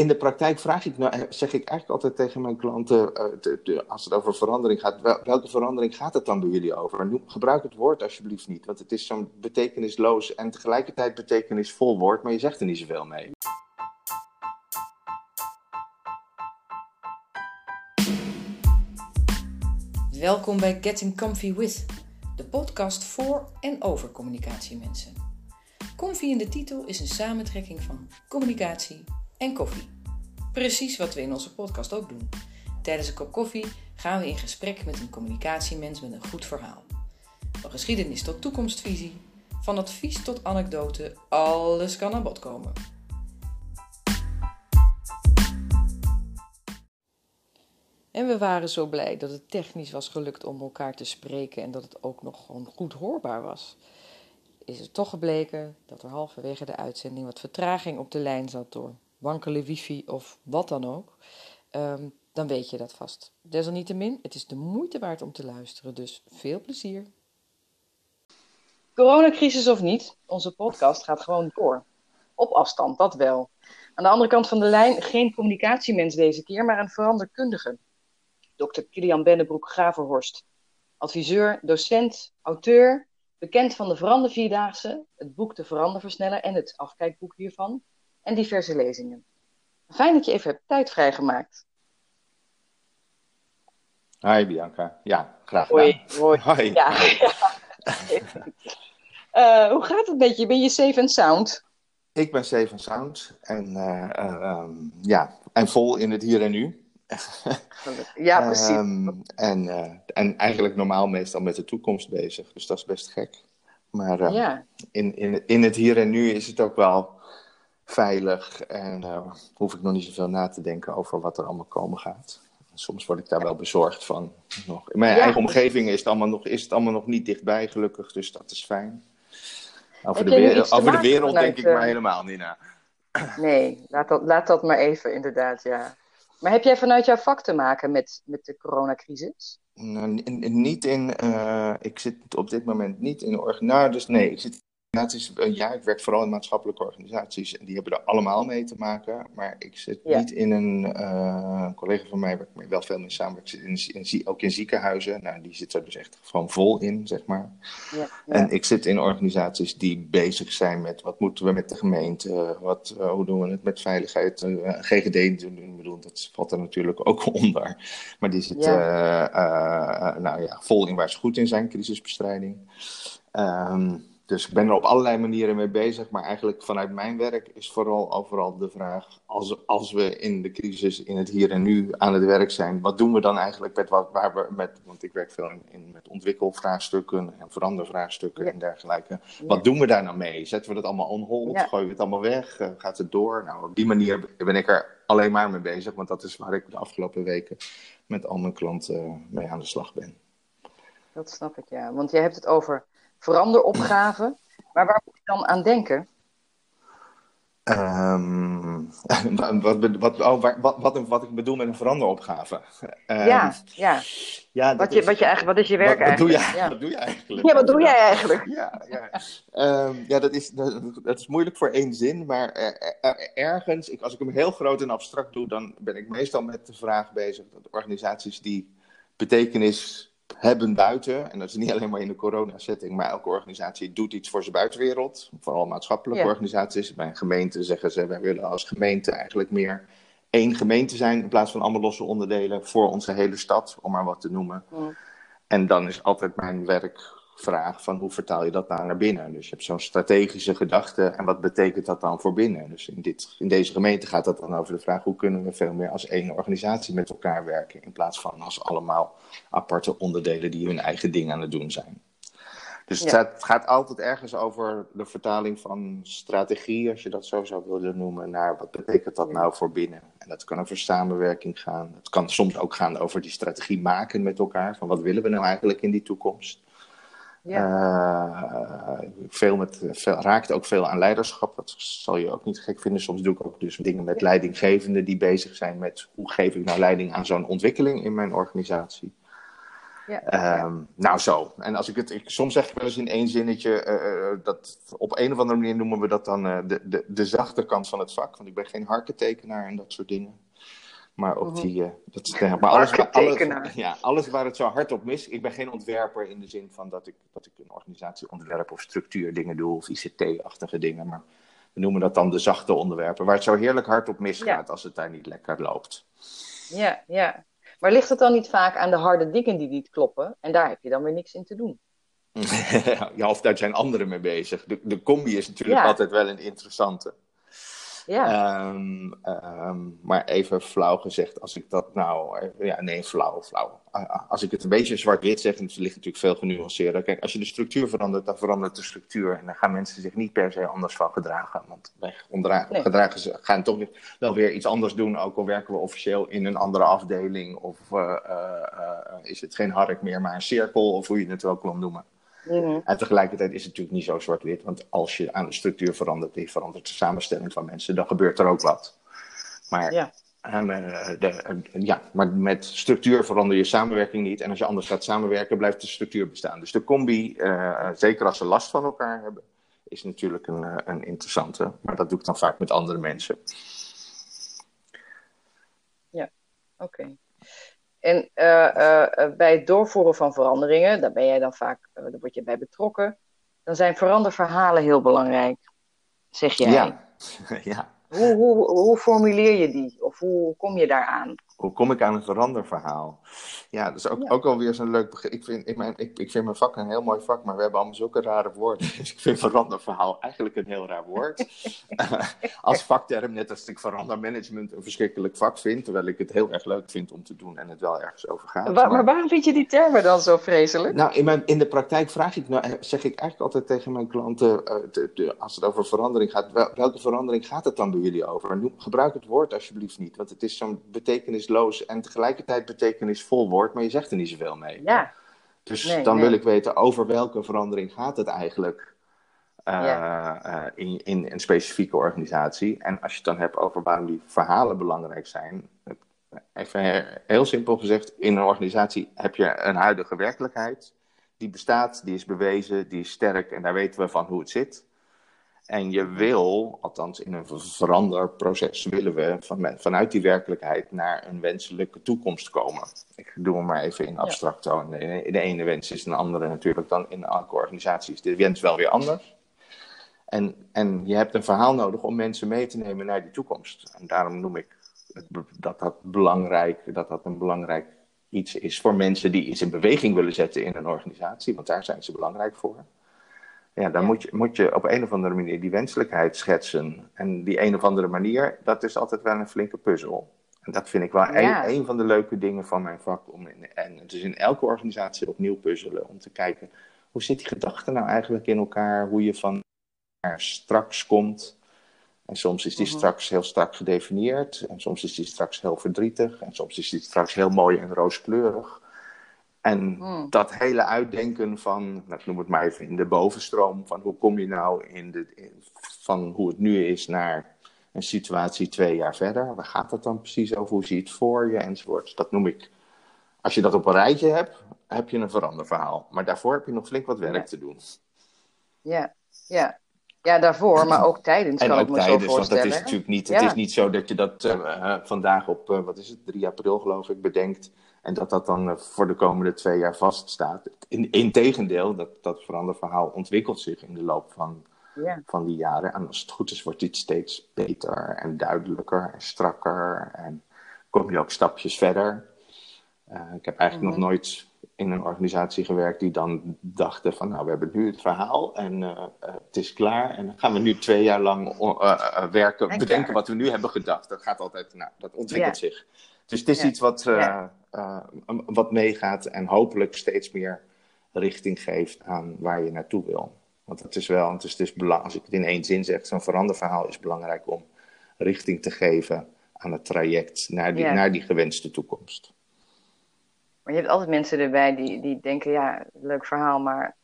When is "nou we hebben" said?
547.28-547.70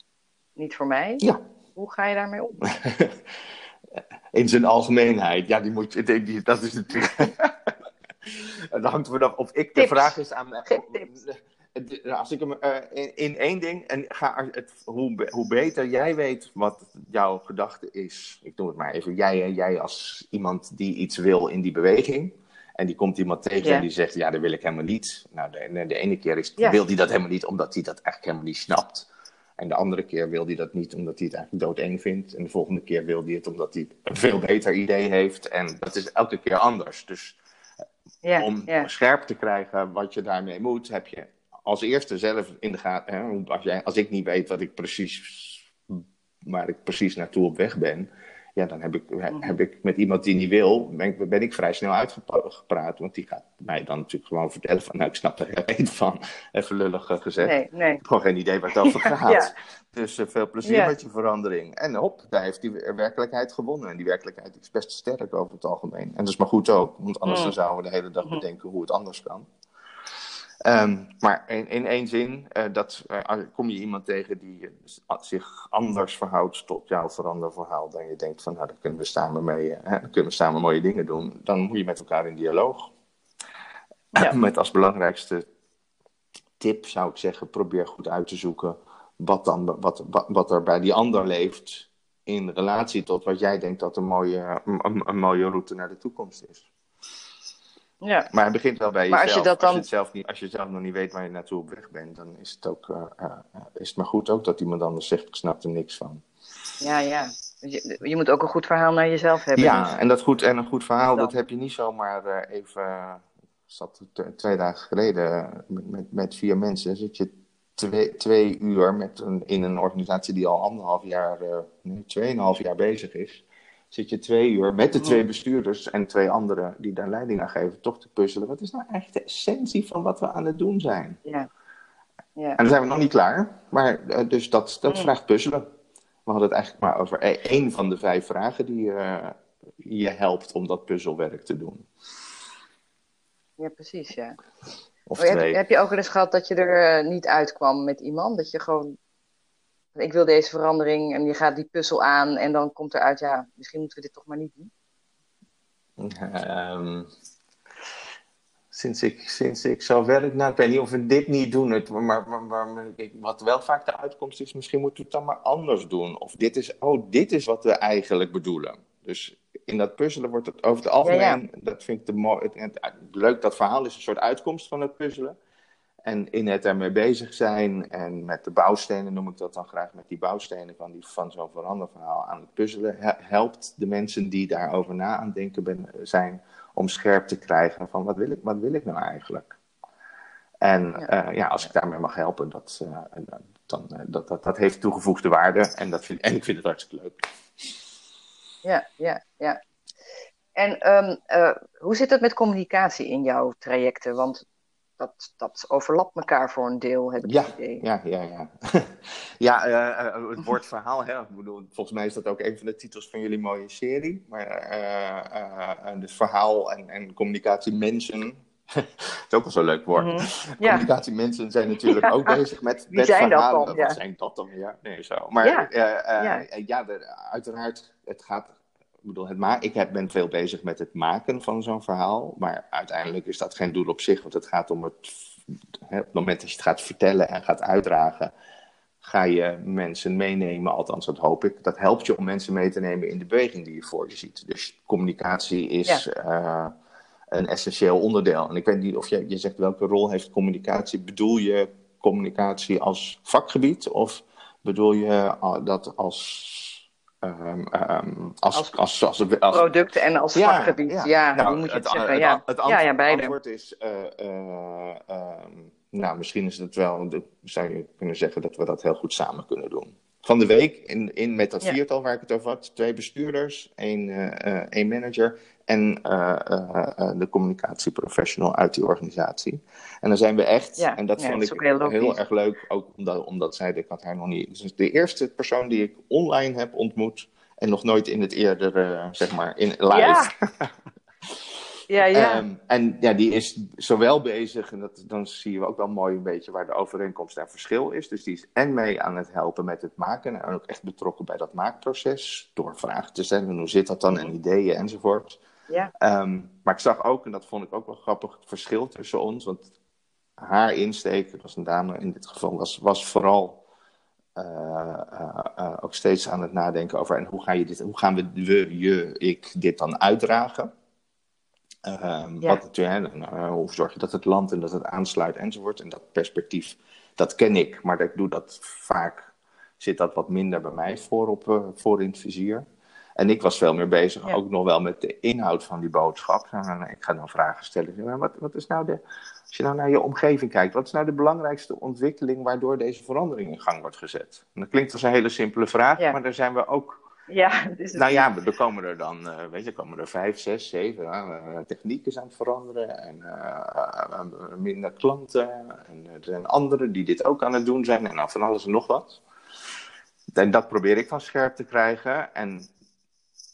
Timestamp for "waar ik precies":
46.38-47.16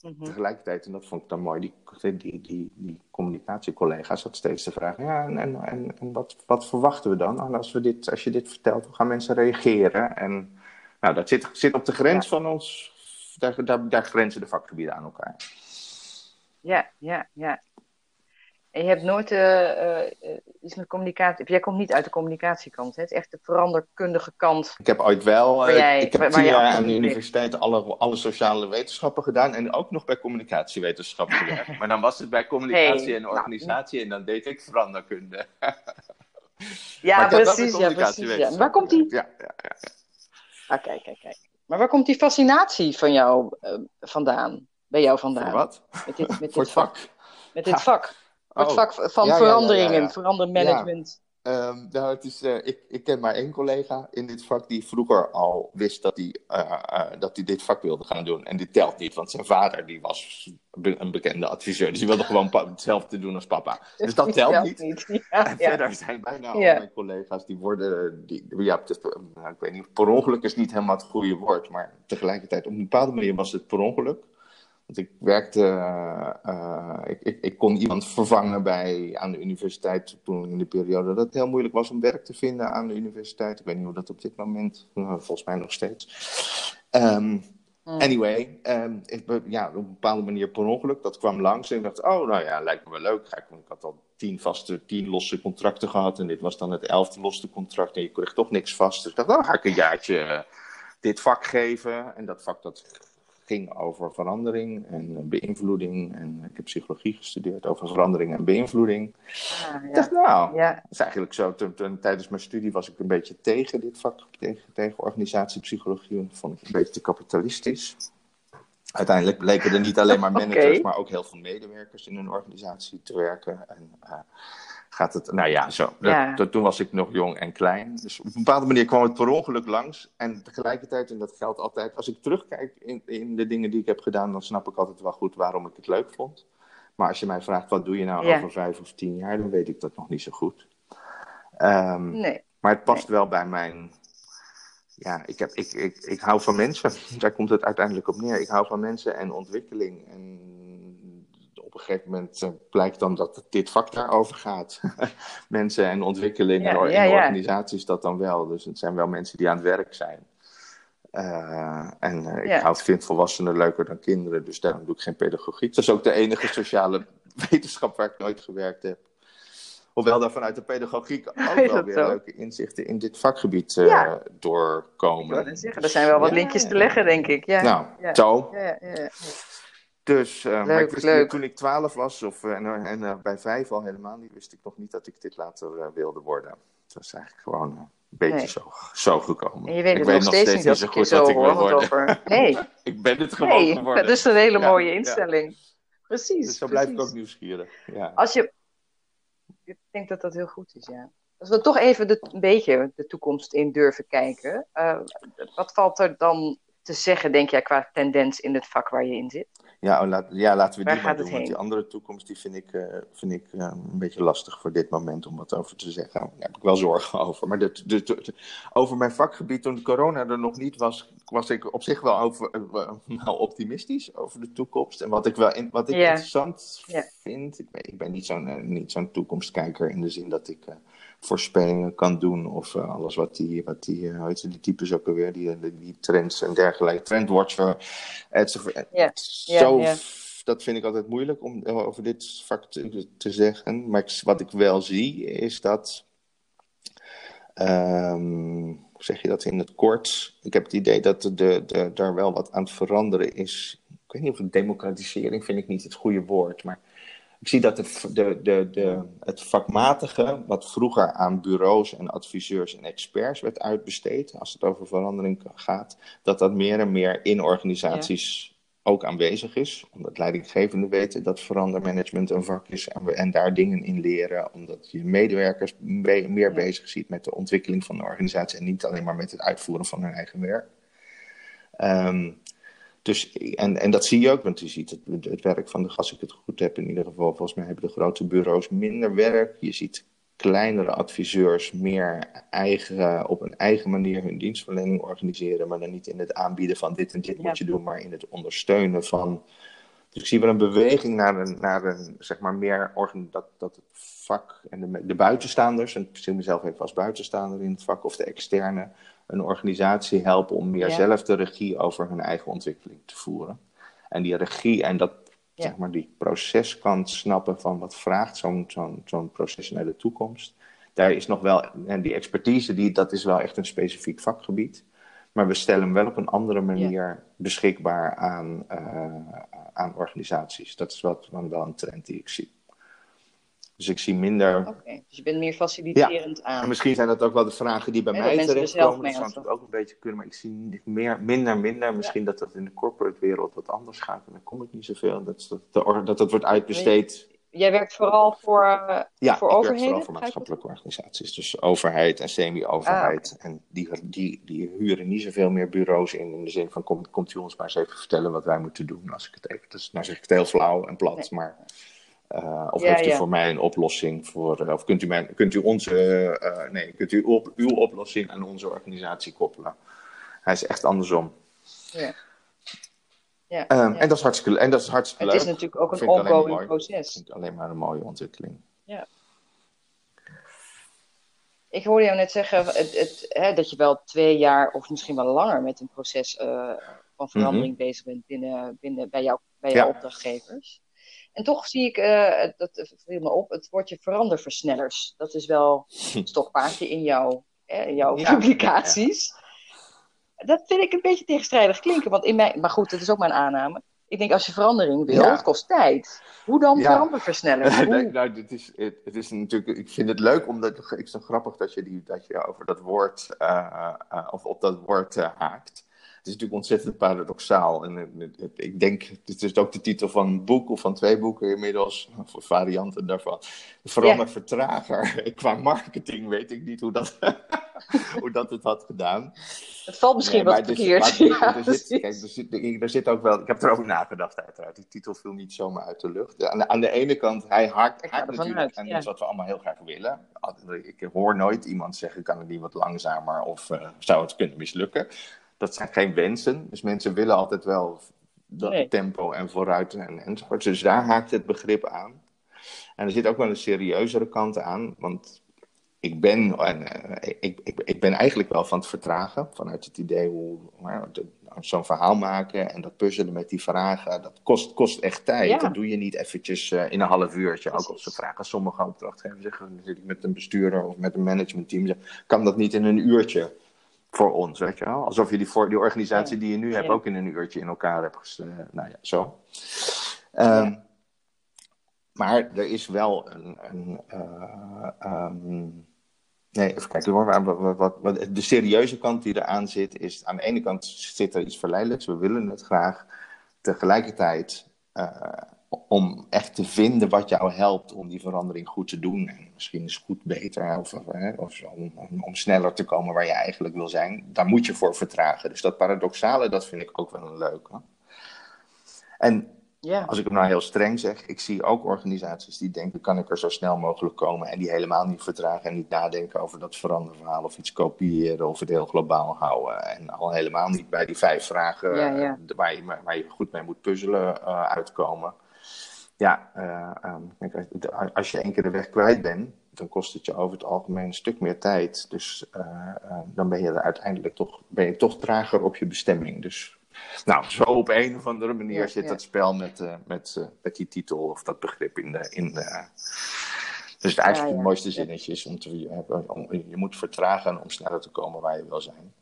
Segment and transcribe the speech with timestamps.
[0.03, 0.25] mhm.
[0.25, 1.73] tegelijkertijd, en dat vond ik dan mooi, die,
[2.17, 6.67] die, die, die communicatiecollega's had steeds te vragen, ja, en, en, en, en wat, wat
[6.67, 7.41] verwachten we dan?
[7.41, 10.17] En als, we dit, als je dit vertelt, hoe gaan mensen reageren?
[10.17, 10.59] En
[11.01, 12.93] nou, dat zit, zit op de grens van ons
[13.39, 15.37] daar, daar, daar grenzen de vakgebieden aan elkaar.
[16.61, 17.61] Ja, ja, ja.
[18.73, 20.11] En je hebt nooit uh, uh,
[20.63, 21.45] iets met communicatie.
[21.45, 23.03] Jij komt niet uit de communicatiekant, hè?
[23.03, 24.75] Het is echt de veranderkundige kant.
[24.79, 25.71] Ik heb ooit wel.
[25.71, 29.55] Jij, ik heb tien jaar aan de universiteit alle, alle sociale wetenschappen gedaan.
[29.55, 31.79] En ook nog bij communicatiewetenschappen gewerkt.
[31.79, 34.01] maar dan was het bij communicatie en nou, organisatie.
[34.03, 35.47] en dan deed ik veranderkunde.
[37.01, 37.77] ja, precies.
[37.77, 38.57] Ja, precies ja.
[38.57, 39.07] Waar komt die?
[39.09, 39.77] Ja, ja, ja.
[40.67, 41.39] Ah, kijk, kijk, kijk.
[41.67, 44.67] Maar waar komt die fascinatie van jou uh, vandaan?
[44.87, 45.53] Bij jou vandaan?
[45.53, 45.83] Wat?
[46.07, 46.97] Met dit, met dit vak.
[47.55, 48.21] Met dit vak.
[48.53, 48.75] Het oh.
[48.75, 51.21] vak van ja, veranderingen, ja, verandermanagement.
[51.43, 54.87] Um, nou, het is, uh, ik, ik ken maar één collega in dit vak die
[54.87, 58.45] vroeger al wist dat hij, uh, uh, dat hij dit vak wilde gaan doen.
[58.45, 61.91] En dit telt niet, want zijn vader die was een bekende adviseur.
[61.91, 63.81] Dus die wilde gewoon hetzelfde doen als papa.
[63.97, 64.79] Dus dat telt niet.
[64.79, 65.07] niet.
[65.31, 68.99] Ja, en verder zijn bijna al mijn collega's die worden, die, ja, is,
[69.35, 71.69] nou, ik weet niet, per ongeluk is niet helemaal het goede woord.
[71.69, 74.25] Maar tegelijkertijd, op een bepaalde manier was het per ongeluk.
[74.93, 75.61] Want ik werkte,
[76.47, 81.15] uh, ik, ik, ik, kon iemand vervangen bij, aan de universiteit toen in de periode
[81.15, 83.61] dat het heel moeilijk was om werk te vinden aan de universiteit.
[83.61, 86.09] Ik weet niet hoe dat op dit moment, uh, volgens mij nog steeds.
[86.91, 87.43] Um,
[87.85, 91.83] Anyway, um, ik, ja, op een bepaalde manier per ongeluk, dat kwam langs en ik
[91.83, 93.27] dacht, oh nou ja, lijkt me wel leuk.
[93.27, 96.87] Ik, ik had al tien vaste, tien losse contracten gehad en dit was dan het
[96.87, 99.03] elfde losse contract en je kreeg toch niks vast.
[99.03, 100.47] Dus ik dacht, nou ga ik een jaartje
[101.01, 102.85] dit vak geven en dat vak dat
[103.53, 106.15] ging over verandering en beïnvloeding.
[106.15, 109.15] En ik heb psychologie gestudeerd over verandering en beïnvloeding.
[109.15, 109.89] Ah, ja.
[109.89, 110.75] Ik dacht, nou, ja.
[110.75, 111.55] dat is eigenlijk zo.
[112.01, 116.27] tijdens mijn studie was ik een beetje tegen dit vak, tegen, tegen organisatiepsychologie.
[116.29, 117.97] Dat vond ik een beetje te kapitalistisch.
[118.93, 123.01] Uiteindelijk bleken er niet alleen maar managers, maar ook heel veel medewerkers in een organisatie
[123.03, 123.69] te werken.
[123.69, 124.13] En, uh,
[124.95, 125.93] gaat het, nou ja, zo.
[126.35, 127.97] Dat, toen was ik nog jong en klein.
[127.97, 130.13] Dus op een bepaalde manier kwam het per ongeluk langs.
[130.17, 133.87] En tegelijkertijd, en dat geldt altijd, als ik terugkijk in, in de dingen die ik
[133.87, 136.47] heb gedaan, dan snap ik altijd wel goed waarom ik het leuk vond.
[136.95, 139.51] Maar als je mij vraagt, wat doe je nou over vijf of tien jaar, dan
[139.51, 140.69] weet ik dat nog niet zo goed.
[141.59, 142.41] Um, nee.
[142.61, 143.93] Maar het past wel bij mijn.
[144.95, 146.91] Ja, ik, heb, ik, ik, ik hou van mensen.
[147.19, 148.41] Daar komt het uiteindelijk op neer.
[148.41, 150.09] Ik hou van mensen en ontwikkeling.
[150.09, 150.52] En
[151.73, 154.81] op een gegeven moment uh, blijkt dan dat dit vak daarover gaat.
[155.49, 158.47] mensen en ontwikkeling en organisaties dat dan wel.
[158.47, 160.27] Dus het zijn wel mensen die aan het werk zijn.
[161.13, 165.17] Uh, en uh, ik houd, vind volwassenen leuker dan kinderen, dus daarom doe ik geen
[165.17, 165.75] pedagogiek.
[165.75, 167.07] Dat is ook de enige sociale
[167.51, 168.99] wetenschap waar ik nooit gewerkt heb.
[169.93, 175.47] Hoewel daar vanuit de pedagogiek ook wel weer leuke inzichten in dit vakgebied uh, doorkomen.
[175.47, 177.47] Ik zeggen, er zijn wel wat linkjes te leggen, denk ik.
[177.47, 177.63] Ja.
[177.63, 178.51] Nou, zo.
[180.03, 183.39] Dus, uh, maar ik wist toen ik twaalf was, of, uh, en, en uh, bij
[183.39, 186.51] vijf al helemaal niet, wist ik nog niet dat ik dit later wilde worden.
[186.85, 188.47] Het was eigenlijk gewoon een beetje nee.
[188.47, 189.69] zo, zo gekomen.
[189.69, 191.75] En je weet ik weet nog steeds, niet zo goed wat ik wil worden.
[191.75, 192.21] Over...
[192.25, 192.59] Nee.
[192.83, 194.05] ik ben het gewoon nee, geworden.
[194.05, 195.53] Dat is een hele ja, mooie instelling.
[195.53, 195.59] Ja.
[196.07, 196.47] Precies.
[196.47, 197.87] Dus zo blijf ik ook nieuwsgierig.
[197.87, 198.13] Ja.
[198.15, 198.53] Als je...
[199.65, 201.11] Ik denk dat dat heel goed is, ja.
[201.39, 204.67] Als we toch even de, een beetje de toekomst in durven kijken.
[205.55, 209.15] wat valt er dan te zeggen, denk jij, qua tendens in het vak waar je
[209.15, 209.47] in zit?
[209.83, 211.31] Ja, oh, laat, ja laten we die maar doen.
[211.31, 214.73] Want die andere toekomst die vind ik, uh, vind ik uh, een beetje lastig voor
[214.73, 216.21] dit moment om wat over te zeggen.
[216.21, 217.49] Daar heb ik wel zorgen over.
[217.49, 218.35] Maar de, de, de,
[218.73, 222.51] over mijn vakgebied, toen corona er nog niet was, was ik op zich wel, over,
[223.07, 225.01] uh, optimistisch over de toekomst.
[225.01, 226.09] En wat ik, wel in, wat ik yeah.
[226.09, 227.05] interessant yeah.
[227.23, 230.59] Vind, ik ben, ik ben niet zo'n niet zo'n toekomstkijker in de zin dat ik
[231.21, 232.47] voorspellingen kan doen.
[232.47, 235.97] Of uh, alles wat die, wat die, uh, die types ook alweer, die, die, die
[236.01, 237.77] trends en dergelijke, trendwatcher,
[238.31, 238.87] enzovoort.
[238.93, 239.11] Yeah.
[239.15, 239.97] Zo, yeah,
[240.45, 243.91] dat vind ik altijd moeilijk om over dit vak te, te zeggen.
[243.91, 246.05] Maar wat ik wel zie, is dat
[247.55, 250.35] Um, hoe zeg je dat in het kort?
[250.43, 253.83] Ik heb het idee dat de, de, daar wel wat aan het veranderen is.
[253.89, 256.81] Ik weet niet of democratisering vind ik niet het goede woord, maar
[257.43, 262.77] ik zie dat de, de, de, de, het vakmatige, wat vroeger aan bureaus en adviseurs
[262.77, 267.43] en experts werd uitbesteed, als het over verandering gaat, dat dat meer en meer in
[267.43, 269.85] organisaties ook aanwezig is.
[269.93, 274.55] Omdat leidinggevenden weten dat verandermanagement een vak is en, we, en daar dingen in leren.
[274.55, 279.05] Omdat je medewerkers meer bezig ziet met de ontwikkeling van de organisatie en niet alleen
[279.05, 280.67] maar met het uitvoeren van hun eigen werk.
[281.79, 282.41] Um,
[283.03, 285.89] dus, en, en dat zie je ook, want je ziet het, het werk van de
[285.89, 287.29] gas, als ik het goed heb in ieder geval.
[287.29, 289.57] Volgens mij hebben de grote bureaus minder werk.
[289.61, 290.05] Je ziet
[290.37, 295.69] kleinere adviseurs meer eigen, op een eigen manier hun dienstverlening organiseren.
[295.69, 298.13] Maar dan niet in het aanbieden van dit en dit moet je doen, maar in
[298.13, 299.43] het ondersteunen van.
[300.11, 302.93] Dus ik zie wel een beweging naar een, naar een zeg maar meer
[303.31, 303.85] dat, dat het
[304.25, 308.05] vak en de, de buitenstaanders, en ik zie mezelf even als buitenstaander in het vak,
[308.05, 308.89] of de externe,
[309.33, 313.61] een organisatie helpen om meer zelf de regie over hun eigen ontwikkeling te voeren.
[314.09, 315.13] En die regie en dat,
[315.55, 320.55] zeg maar, die proceskant snappen van wat vraagt zo'n zo'n zo'n proces naar de toekomst.
[320.95, 324.85] Daar is nog wel, en die expertise, die, dat is wel echt een specifiek vakgebied.
[325.33, 329.39] Maar we stellen hem wel op een andere manier beschikbaar aan, uh,
[329.73, 330.77] aan organisaties.
[330.77, 332.51] Dat is wat, wel een trend die ik zie.
[333.83, 334.67] Dus ik zie minder.
[334.69, 336.45] Oké, dus je bent meer faciliterend ja.
[336.45, 336.63] aan.
[336.63, 339.03] En misschien zijn dat ook wel de vragen die bij mij terechtkomen.
[339.03, 341.95] Dat zou natuurlijk ook een beetje kunnen, maar ik zie meer, minder, minder.
[341.95, 344.27] Misschien dat dat in de corporate wereld wat anders gaat.
[344.27, 345.25] En dan kom ik niet zoveel.
[345.25, 347.31] Dat dat, dat, dat wordt uitbesteed.
[347.51, 349.81] Jij werkt vooral voor, uh, ja, voor ik overheden?
[349.81, 351.35] werk vooral voor maatschappelijke organisaties.
[351.35, 353.37] Dus overheid en semi-overheid.
[353.39, 356.33] Ah, En die, die, die huren niet zoveel meer bureaus in.
[356.33, 358.87] In de zin van, komt komt u ons maar eens even vertellen wat wij moeten
[358.87, 359.11] doen.
[359.13, 361.57] Als ik het even, dus, nou zeg ik het heel flauw en plat, maar...
[362.35, 365.55] Uh, of heeft u voor mij een oplossing voor, uh, of kunt u, mijn, kunt
[365.55, 365.95] u onze,
[366.43, 369.77] uh, nee, kunt u op, uw oplossing aan onze organisatie koppelen?
[370.41, 371.35] Hij is echt andersom.
[371.91, 372.15] Ja.
[373.47, 373.99] Ja, um, ja.
[373.99, 375.41] En dat is hartstikke, en dat is hartstikke het leuk.
[375.41, 377.07] Het is natuurlijk ook een ongoing proces.
[377.07, 378.61] Ik vind het alleen maar een mooie ontwikkeling.
[378.85, 379.07] Ja.
[381.71, 385.17] Ik hoorde jou net zeggen het, het, hè, dat je wel twee jaar of misschien
[385.17, 386.37] wel langer met een proces
[387.17, 387.87] van verandering mm -hmm.
[387.87, 390.82] bezig bent binnen, binnen, bij, jou, bij jouw opdrachtgevers.
[391.33, 395.15] En toch zie ik, uh, dat viel me op, het woordje veranderversnellers.
[395.17, 399.35] Dat is wel een stokpaardje in jouw, in jouw ja, publicaties.
[400.37, 400.45] Ja.
[400.47, 402.11] Dat vind ik een beetje tegenstrijdig klinken.
[402.11, 403.83] Want in mijn, maar goed, dat is ook mijn aanname.
[404.09, 405.31] Ik denk, als je verandering wil, ja.
[405.31, 406.23] het kost tijd.
[406.45, 406.91] Hoe dan ja.
[406.93, 407.77] veranderversnellers?
[407.85, 407.87] Hoe...
[407.87, 411.13] nee, nou, dit is, het, het, is natuurlijk, ik vind het leuk, omdat ik vind
[411.13, 414.79] het grappig dat je, die, dat je over dat woord, uh, uh, of op dat
[414.87, 415.87] woord haakt.
[416.23, 417.85] Het is natuurlijk ontzettend paradoxaal.
[417.85, 421.51] En ik denk, dit is ook de titel van een boek of van twee boeken
[421.51, 423.39] inmiddels, of varianten daarvan.
[423.85, 424.33] Verander ja.
[424.33, 425.23] vertrager.
[425.35, 427.19] Qua marketing weet ik niet hoe dat,
[428.21, 429.33] hoe dat het had gedaan.
[429.85, 431.05] Het valt misschien nee, wat verkeerd.
[431.05, 434.41] Dus, ja, er, zit, kijk, er, zit, er zit ook wel, ik heb erover nagedacht
[434.41, 434.77] uiteraard.
[434.77, 436.45] Die titel viel niet zomaar uit de lucht.
[436.45, 438.97] Aan de, aan de ene kant, hij haakt, haakt natuurlijk uit, aan ja.
[438.97, 440.27] iets wat we allemaal heel graag willen.
[440.83, 444.57] Ik hoor nooit iemand zeggen, kan het niet wat langzamer of uh, zou het kunnen
[444.57, 445.07] mislukken
[445.63, 446.67] dat zijn geen wensen.
[446.71, 448.01] Dus mensen willen altijd wel
[448.47, 448.89] dat nee.
[448.89, 450.63] tempo en vooruit en, enzovoort.
[450.63, 452.13] Dus daar haakt het begrip aan.
[452.97, 455.43] En er zit ook wel een serieuzere kant aan, want
[456.01, 459.49] ik ben, uh, ik, ik, ik ben eigenlijk wel van het vertragen.
[459.53, 461.03] Vanuit het idee hoe uh,
[461.61, 465.51] zo'n verhaal maken en dat puzzelen met die vragen, dat kost, kost echt tijd.
[465.51, 465.59] Ja.
[465.59, 467.71] Dat doe je niet eventjes uh, in een half uurtje.
[467.71, 467.89] Precies.
[467.89, 471.95] Ook als ze vragen, sommige opdrachtgevers zeggen, ik met een bestuurder of met een managementteam,
[472.27, 473.53] kan dat niet in een uurtje
[474.17, 475.05] voor ons, weet je wel?
[475.05, 477.69] Alsof je die, voor, die organisatie die je nu hebt ook in een uurtje in
[477.69, 478.69] elkaar hebt geslagen.
[478.71, 479.41] Nou ja, zo.
[480.33, 480.83] Um,
[482.13, 483.59] maar er is wel een.
[483.61, 485.87] een uh, um,
[486.51, 487.43] nee, even kijken hoor.
[487.43, 491.35] Wat, wat, wat, de serieuze kant die eraan zit, is aan de ene kant zit
[491.35, 492.07] er iets verleidelijks.
[492.07, 493.07] We willen het graag.
[493.61, 494.69] Tegelijkertijd.
[494.95, 495.33] Uh,
[495.89, 499.29] om echt te vinden wat jou helpt om die verandering goed te doen.
[499.29, 503.33] En misschien is goed beter, of, of om, om, om, sneller te komen waar je
[503.33, 504.25] eigenlijk wil zijn.
[504.27, 505.51] Daar moet je voor vertragen.
[505.51, 507.81] Dus dat paradoxale, dat vind ik ook wel een leuke.
[509.19, 509.49] En
[509.81, 510.05] ja.
[510.05, 513.31] als ik het nou heel streng zeg, ik zie ook organisaties die denken, kan ik
[513.31, 514.49] er zo snel mogelijk komen.
[514.49, 518.61] En die helemaal niet vertragen en niet nadenken over dat veranderverhaal of iets kopiëren of
[518.61, 519.83] het heel globaal houden.
[519.83, 522.39] En al helemaal niet bij die vijf vragen ja.
[522.57, 525.35] Waar, je, waar je goed mee moet puzzelen uh, uitkomen
[526.17, 527.33] ja, uh, um,
[528.15, 531.05] als je één keer de weg kwijt bent, dan kost het je over het algemeen
[531.05, 532.11] een stuk meer tijd.
[532.11, 532.63] Dus uh,
[533.05, 536.43] uh, dan ben je er uiteindelijk toch, ben je toch trager op je bestemming.
[536.43, 536.79] Dus
[537.25, 539.09] nou, zo op een of andere manier ja, zit ja.
[539.09, 542.85] dat spel met, met, met die titel of dat begrip in de, in de,
[543.99, 548.11] Dus het eigenlijk het mooiste zinnetje is om te je moet vertragen om sneller te
[548.11, 549.13] komen waar je wil zijn.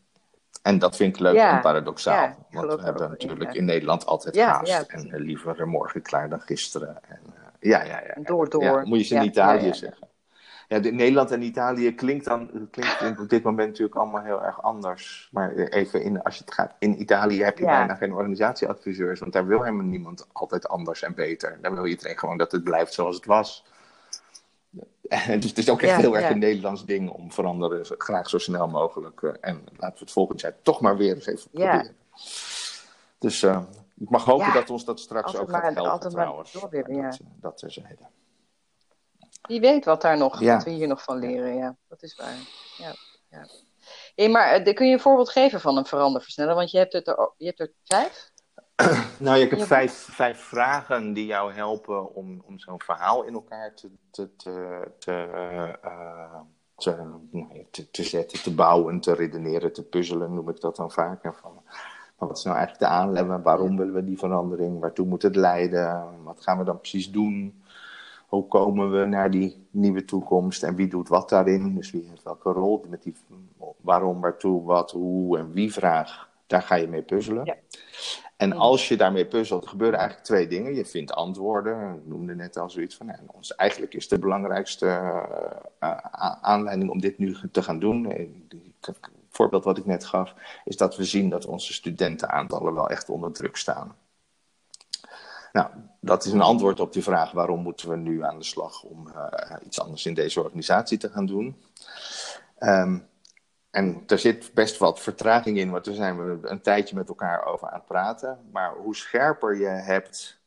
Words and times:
En 0.62 0.79
dat 0.79 0.96
vind 0.96 1.14
ik 1.14 1.20
leuk 1.20 1.37
en 1.37 1.61
paradoxaal. 1.61 2.37
want 2.51 2.75
we 2.75 2.83
hebben 2.83 3.09
natuurlijk 3.09 3.55
in 3.55 3.64
Nederland 3.64 4.07
altijd 4.07 4.40
haast. 4.40 4.83
En 4.88 5.07
uh, 5.07 5.20
liever 5.20 5.68
morgen 5.68 6.03
klaar 6.03 6.29
dan 6.29 6.40
gisteren. 6.40 6.99
En, 7.09 7.20
uh, 7.27 7.70
ja, 7.70 7.83
ja, 7.83 8.03
ja. 8.07 8.23
Door, 8.23 8.49
door. 8.49 8.83
moet 8.85 8.99
je 8.99 9.05
ze 9.05 9.14
in 9.14 9.23
Italië 9.23 9.75
zeggen. 9.75 10.09
Ja, 10.68 10.79
de, 10.79 10.92
Nederland 10.92 11.31
en 11.31 11.42
Italië 11.42 11.94
klinkt 11.94 12.25
dan 12.25 12.68
klinkt 12.70 13.20
op 13.20 13.29
dit 13.29 13.42
moment 13.42 13.68
natuurlijk 13.68 13.96
allemaal 13.96 14.23
heel 14.23 14.44
erg 14.44 14.62
anders. 14.62 15.29
Maar 15.33 15.55
even 15.55 16.03
in, 16.03 16.23
als 16.23 16.37
je 16.37 16.44
het 16.44 16.55
gaat, 16.55 16.75
in 16.79 17.01
Italië 17.01 17.42
heb 17.42 17.59
je 17.59 17.64
bijna 17.64 17.94
geen 17.94 18.12
organisatieadviseurs, 18.12 19.20
want 19.20 19.33
daar 19.33 19.46
wil 19.46 19.62
helemaal 19.62 19.87
niemand 19.87 20.27
altijd 20.33 20.68
anders 20.68 21.03
en 21.03 21.14
beter. 21.14 21.59
Daar 21.61 21.75
wil 21.75 21.87
iedereen 21.87 22.18
gewoon 22.18 22.37
dat 22.37 22.53
het 22.53 22.64
blijft 22.64 22.92
zoals 22.92 23.16
het 23.16 23.27
was. 23.27 23.64
dus 25.40 25.49
het 25.49 25.59
is 25.59 25.68
ook 25.68 25.83
echt 25.83 26.01
heel 26.01 26.16
erg 26.16 26.31
een 26.31 26.38
Nederlands 26.38 26.85
ding 26.85 27.11
om 27.11 27.33
veranderen 27.33 27.85
graag 27.99 28.29
zo 28.29 28.38
snel 28.38 28.68
mogelijk. 28.68 29.20
Uh, 29.20 29.33
en 29.40 29.64
laten 29.77 29.99
we 29.99 30.05
het 30.05 30.11
volgend 30.11 30.40
jaar 30.40 30.55
toch 30.62 30.81
maar 30.81 30.96
weer 30.96 31.14
eens 31.14 31.27
even 31.27 31.51
proberen. 31.51 31.96
Dus 33.18 33.42
uh, 33.42 33.62
ik 33.99 34.11
mag 34.11 34.25
hopen 34.25 34.53
dat 34.53 34.70
ons 34.70 34.85
dat 34.85 35.01
straks 35.01 35.37
ook 35.37 35.51
gaat 35.51 35.75
helpen 35.75 36.11
trouwens. 36.11 36.53
Maar 36.53 36.70
dat, 36.70 36.88
uh, 36.88 37.09
dat 37.40 37.59
terzijde. 37.59 38.09
Wie 39.42 39.61
weet 39.61 39.85
wat 39.85 40.03
daar 40.03 40.16
nog, 40.16 40.38
wat 40.38 40.64
we 40.64 40.70
hier 40.70 40.88
nog 40.88 41.03
van 41.03 41.18
leren, 41.18 41.57
ja. 41.57 41.77
Dat 41.88 42.03
is 42.03 42.16
waar. 42.16 42.37
Ja, 42.77 42.94
ja. 43.31 43.46
Hey, 44.14 44.29
maar 44.29 44.62
kun 44.62 44.87
je 44.87 44.92
een 44.92 45.01
voorbeeld 45.01 45.31
geven 45.31 45.61
van 45.61 45.77
een 45.77 45.87
veranderversneller? 45.87 46.55
Want 46.55 46.70
je 46.70 46.79
hebt, 46.79 46.92
het 46.92 47.09
er, 47.09 47.33
je 47.37 47.46
hebt 47.46 47.61
er 47.61 47.73
vijf? 47.85 48.30
nou, 49.19 49.38
ik 49.38 49.51
heb 49.51 49.61
vijf, 49.61 49.93
vijf 49.93 50.38
vragen 50.38 51.12
die 51.12 51.27
jou 51.27 51.53
helpen 51.53 52.14
om, 52.14 52.43
om 52.47 52.59
zo'n 52.59 52.83
verhaal 52.83 53.25
in 53.25 53.33
elkaar 53.33 53.75
te, 53.75 53.90
te, 54.11 54.37
te, 54.37 54.88
te, 54.99 55.29
uh, 55.85 56.40
te, 56.77 56.97
nou 57.31 57.66
te, 57.71 57.90
te, 57.90 58.03
zetten, 58.03 58.43
te 58.43 58.55
bouwen, 58.55 59.01
te 59.01 59.14
redeneren, 59.14 59.73
te 59.73 59.85
puzzelen, 59.85 60.35
noem 60.35 60.49
ik 60.49 60.61
dat 60.61 60.77
dan 60.77 60.90
vaak. 60.90 61.25
En 61.25 61.35
van, 61.35 61.62
wat 62.19 62.37
is 62.37 62.45
nou 62.45 62.57
eigenlijk 62.57 62.90
de 62.90 62.99
aanleiding? 62.99 63.43
Waarom 63.43 63.77
willen 63.77 63.95
we 63.95 64.05
die 64.05 64.19
verandering? 64.19 64.81
Waartoe 64.81 65.07
moet 65.07 65.23
het 65.23 65.37
leiden? 65.37 66.23
Wat 66.23 66.40
gaan 66.40 66.59
we 66.59 66.64
dan 66.64 66.79
precies 66.79 67.11
doen? 67.11 67.62
Hoe 68.27 68.47
komen 68.49 68.90
we 68.90 69.05
naar 69.05 69.31
die 69.31 69.66
nieuwe 69.71 70.05
toekomst 70.05 70.62
en 70.62 70.75
wie 70.75 70.88
doet 70.88 71.09
wat 71.09 71.29
daarin? 71.29 71.75
Dus 71.75 71.90
wie 71.90 72.07
heeft 72.09 72.23
welke 72.23 72.53
rol 72.53 72.85
met 72.88 73.03
die 73.03 73.16
waarom, 73.81 74.21
waartoe, 74.21 74.62
wat, 74.62 74.90
hoe 74.90 75.38
en 75.38 75.53
wie 75.53 75.73
vraag? 75.73 76.29
Daar 76.47 76.62
ga 76.62 76.75
je 76.75 76.88
mee 76.88 77.03
puzzelen. 77.03 77.45
Ja. 77.45 77.57
En 78.40 78.53
als 78.53 78.88
je 78.88 78.96
daarmee 78.96 79.26
puzzelt, 79.26 79.68
gebeuren 79.68 79.98
eigenlijk 79.98 80.29
twee 80.29 80.46
dingen. 80.46 80.74
Je 80.74 80.85
vindt 80.85 81.12
antwoorden. 81.12 81.94
Ik 81.94 82.07
noemde 82.07 82.35
net 82.35 82.57
al 82.57 82.70
zoiets 82.70 82.96
van. 82.96 83.07
Nou, 83.07 83.18
ons, 83.26 83.55
eigenlijk 83.55 83.94
is 83.94 84.09
de 84.09 84.18
belangrijkste 84.18 84.87
uh, 85.81 85.96
aanleiding 86.40 86.90
om 86.90 87.00
dit 87.00 87.18
nu 87.18 87.37
te 87.53 87.62
gaan 87.62 87.79
doen. 87.79 88.05
Het 88.81 88.98
voorbeeld 89.29 89.64
wat 89.64 89.79
ik 89.79 89.87
net 89.87 90.05
gaf, 90.05 90.35
is 90.64 90.76
dat 90.76 90.96
we 90.96 91.05
zien 91.05 91.29
dat 91.29 91.46
onze 91.46 91.72
studentenaantallen 91.72 92.74
wel 92.74 92.90
echt 92.90 93.09
onder 93.09 93.33
druk 93.33 93.57
staan. 93.57 93.96
Nou, 95.53 95.68
dat 96.00 96.24
is 96.24 96.33
een 96.33 96.40
antwoord 96.40 96.81
op 96.81 96.92
die 96.92 97.03
vraag 97.03 97.33
waarom 97.33 97.61
moeten 97.61 97.88
we 97.88 97.96
nu 97.96 98.24
aan 98.24 98.38
de 98.38 98.44
slag 98.44 98.83
om 98.83 99.09
uh, 99.09 99.57
iets 99.66 99.81
anders 99.81 100.07
in 100.07 100.14
deze 100.14 100.42
organisatie 100.42 100.98
te 100.98 101.09
gaan 101.09 101.26
doen. 101.26 101.57
Um, 102.59 103.09
en 103.70 104.02
er 104.06 104.18
zit 104.18 104.50
best 104.54 104.78
wat 104.78 105.00
vertraging 105.00 105.59
in, 105.59 105.70
want 105.70 105.85
daar 105.85 105.94
zijn 105.94 106.24
we 106.26 106.48
een 106.48 106.61
tijdje 106.61 106.96
met 106.96 107.09
elkaar 107.09 107.44
over 107.44 107.68
aan 107.68 107.78
het 107.78 107.87
praten. 107.87 108.38
Maar 108.52 108.74
hoe 108.74 108.96
scherper 108.96 109.56
je 109.56 109.66
hebt 109.66 110.40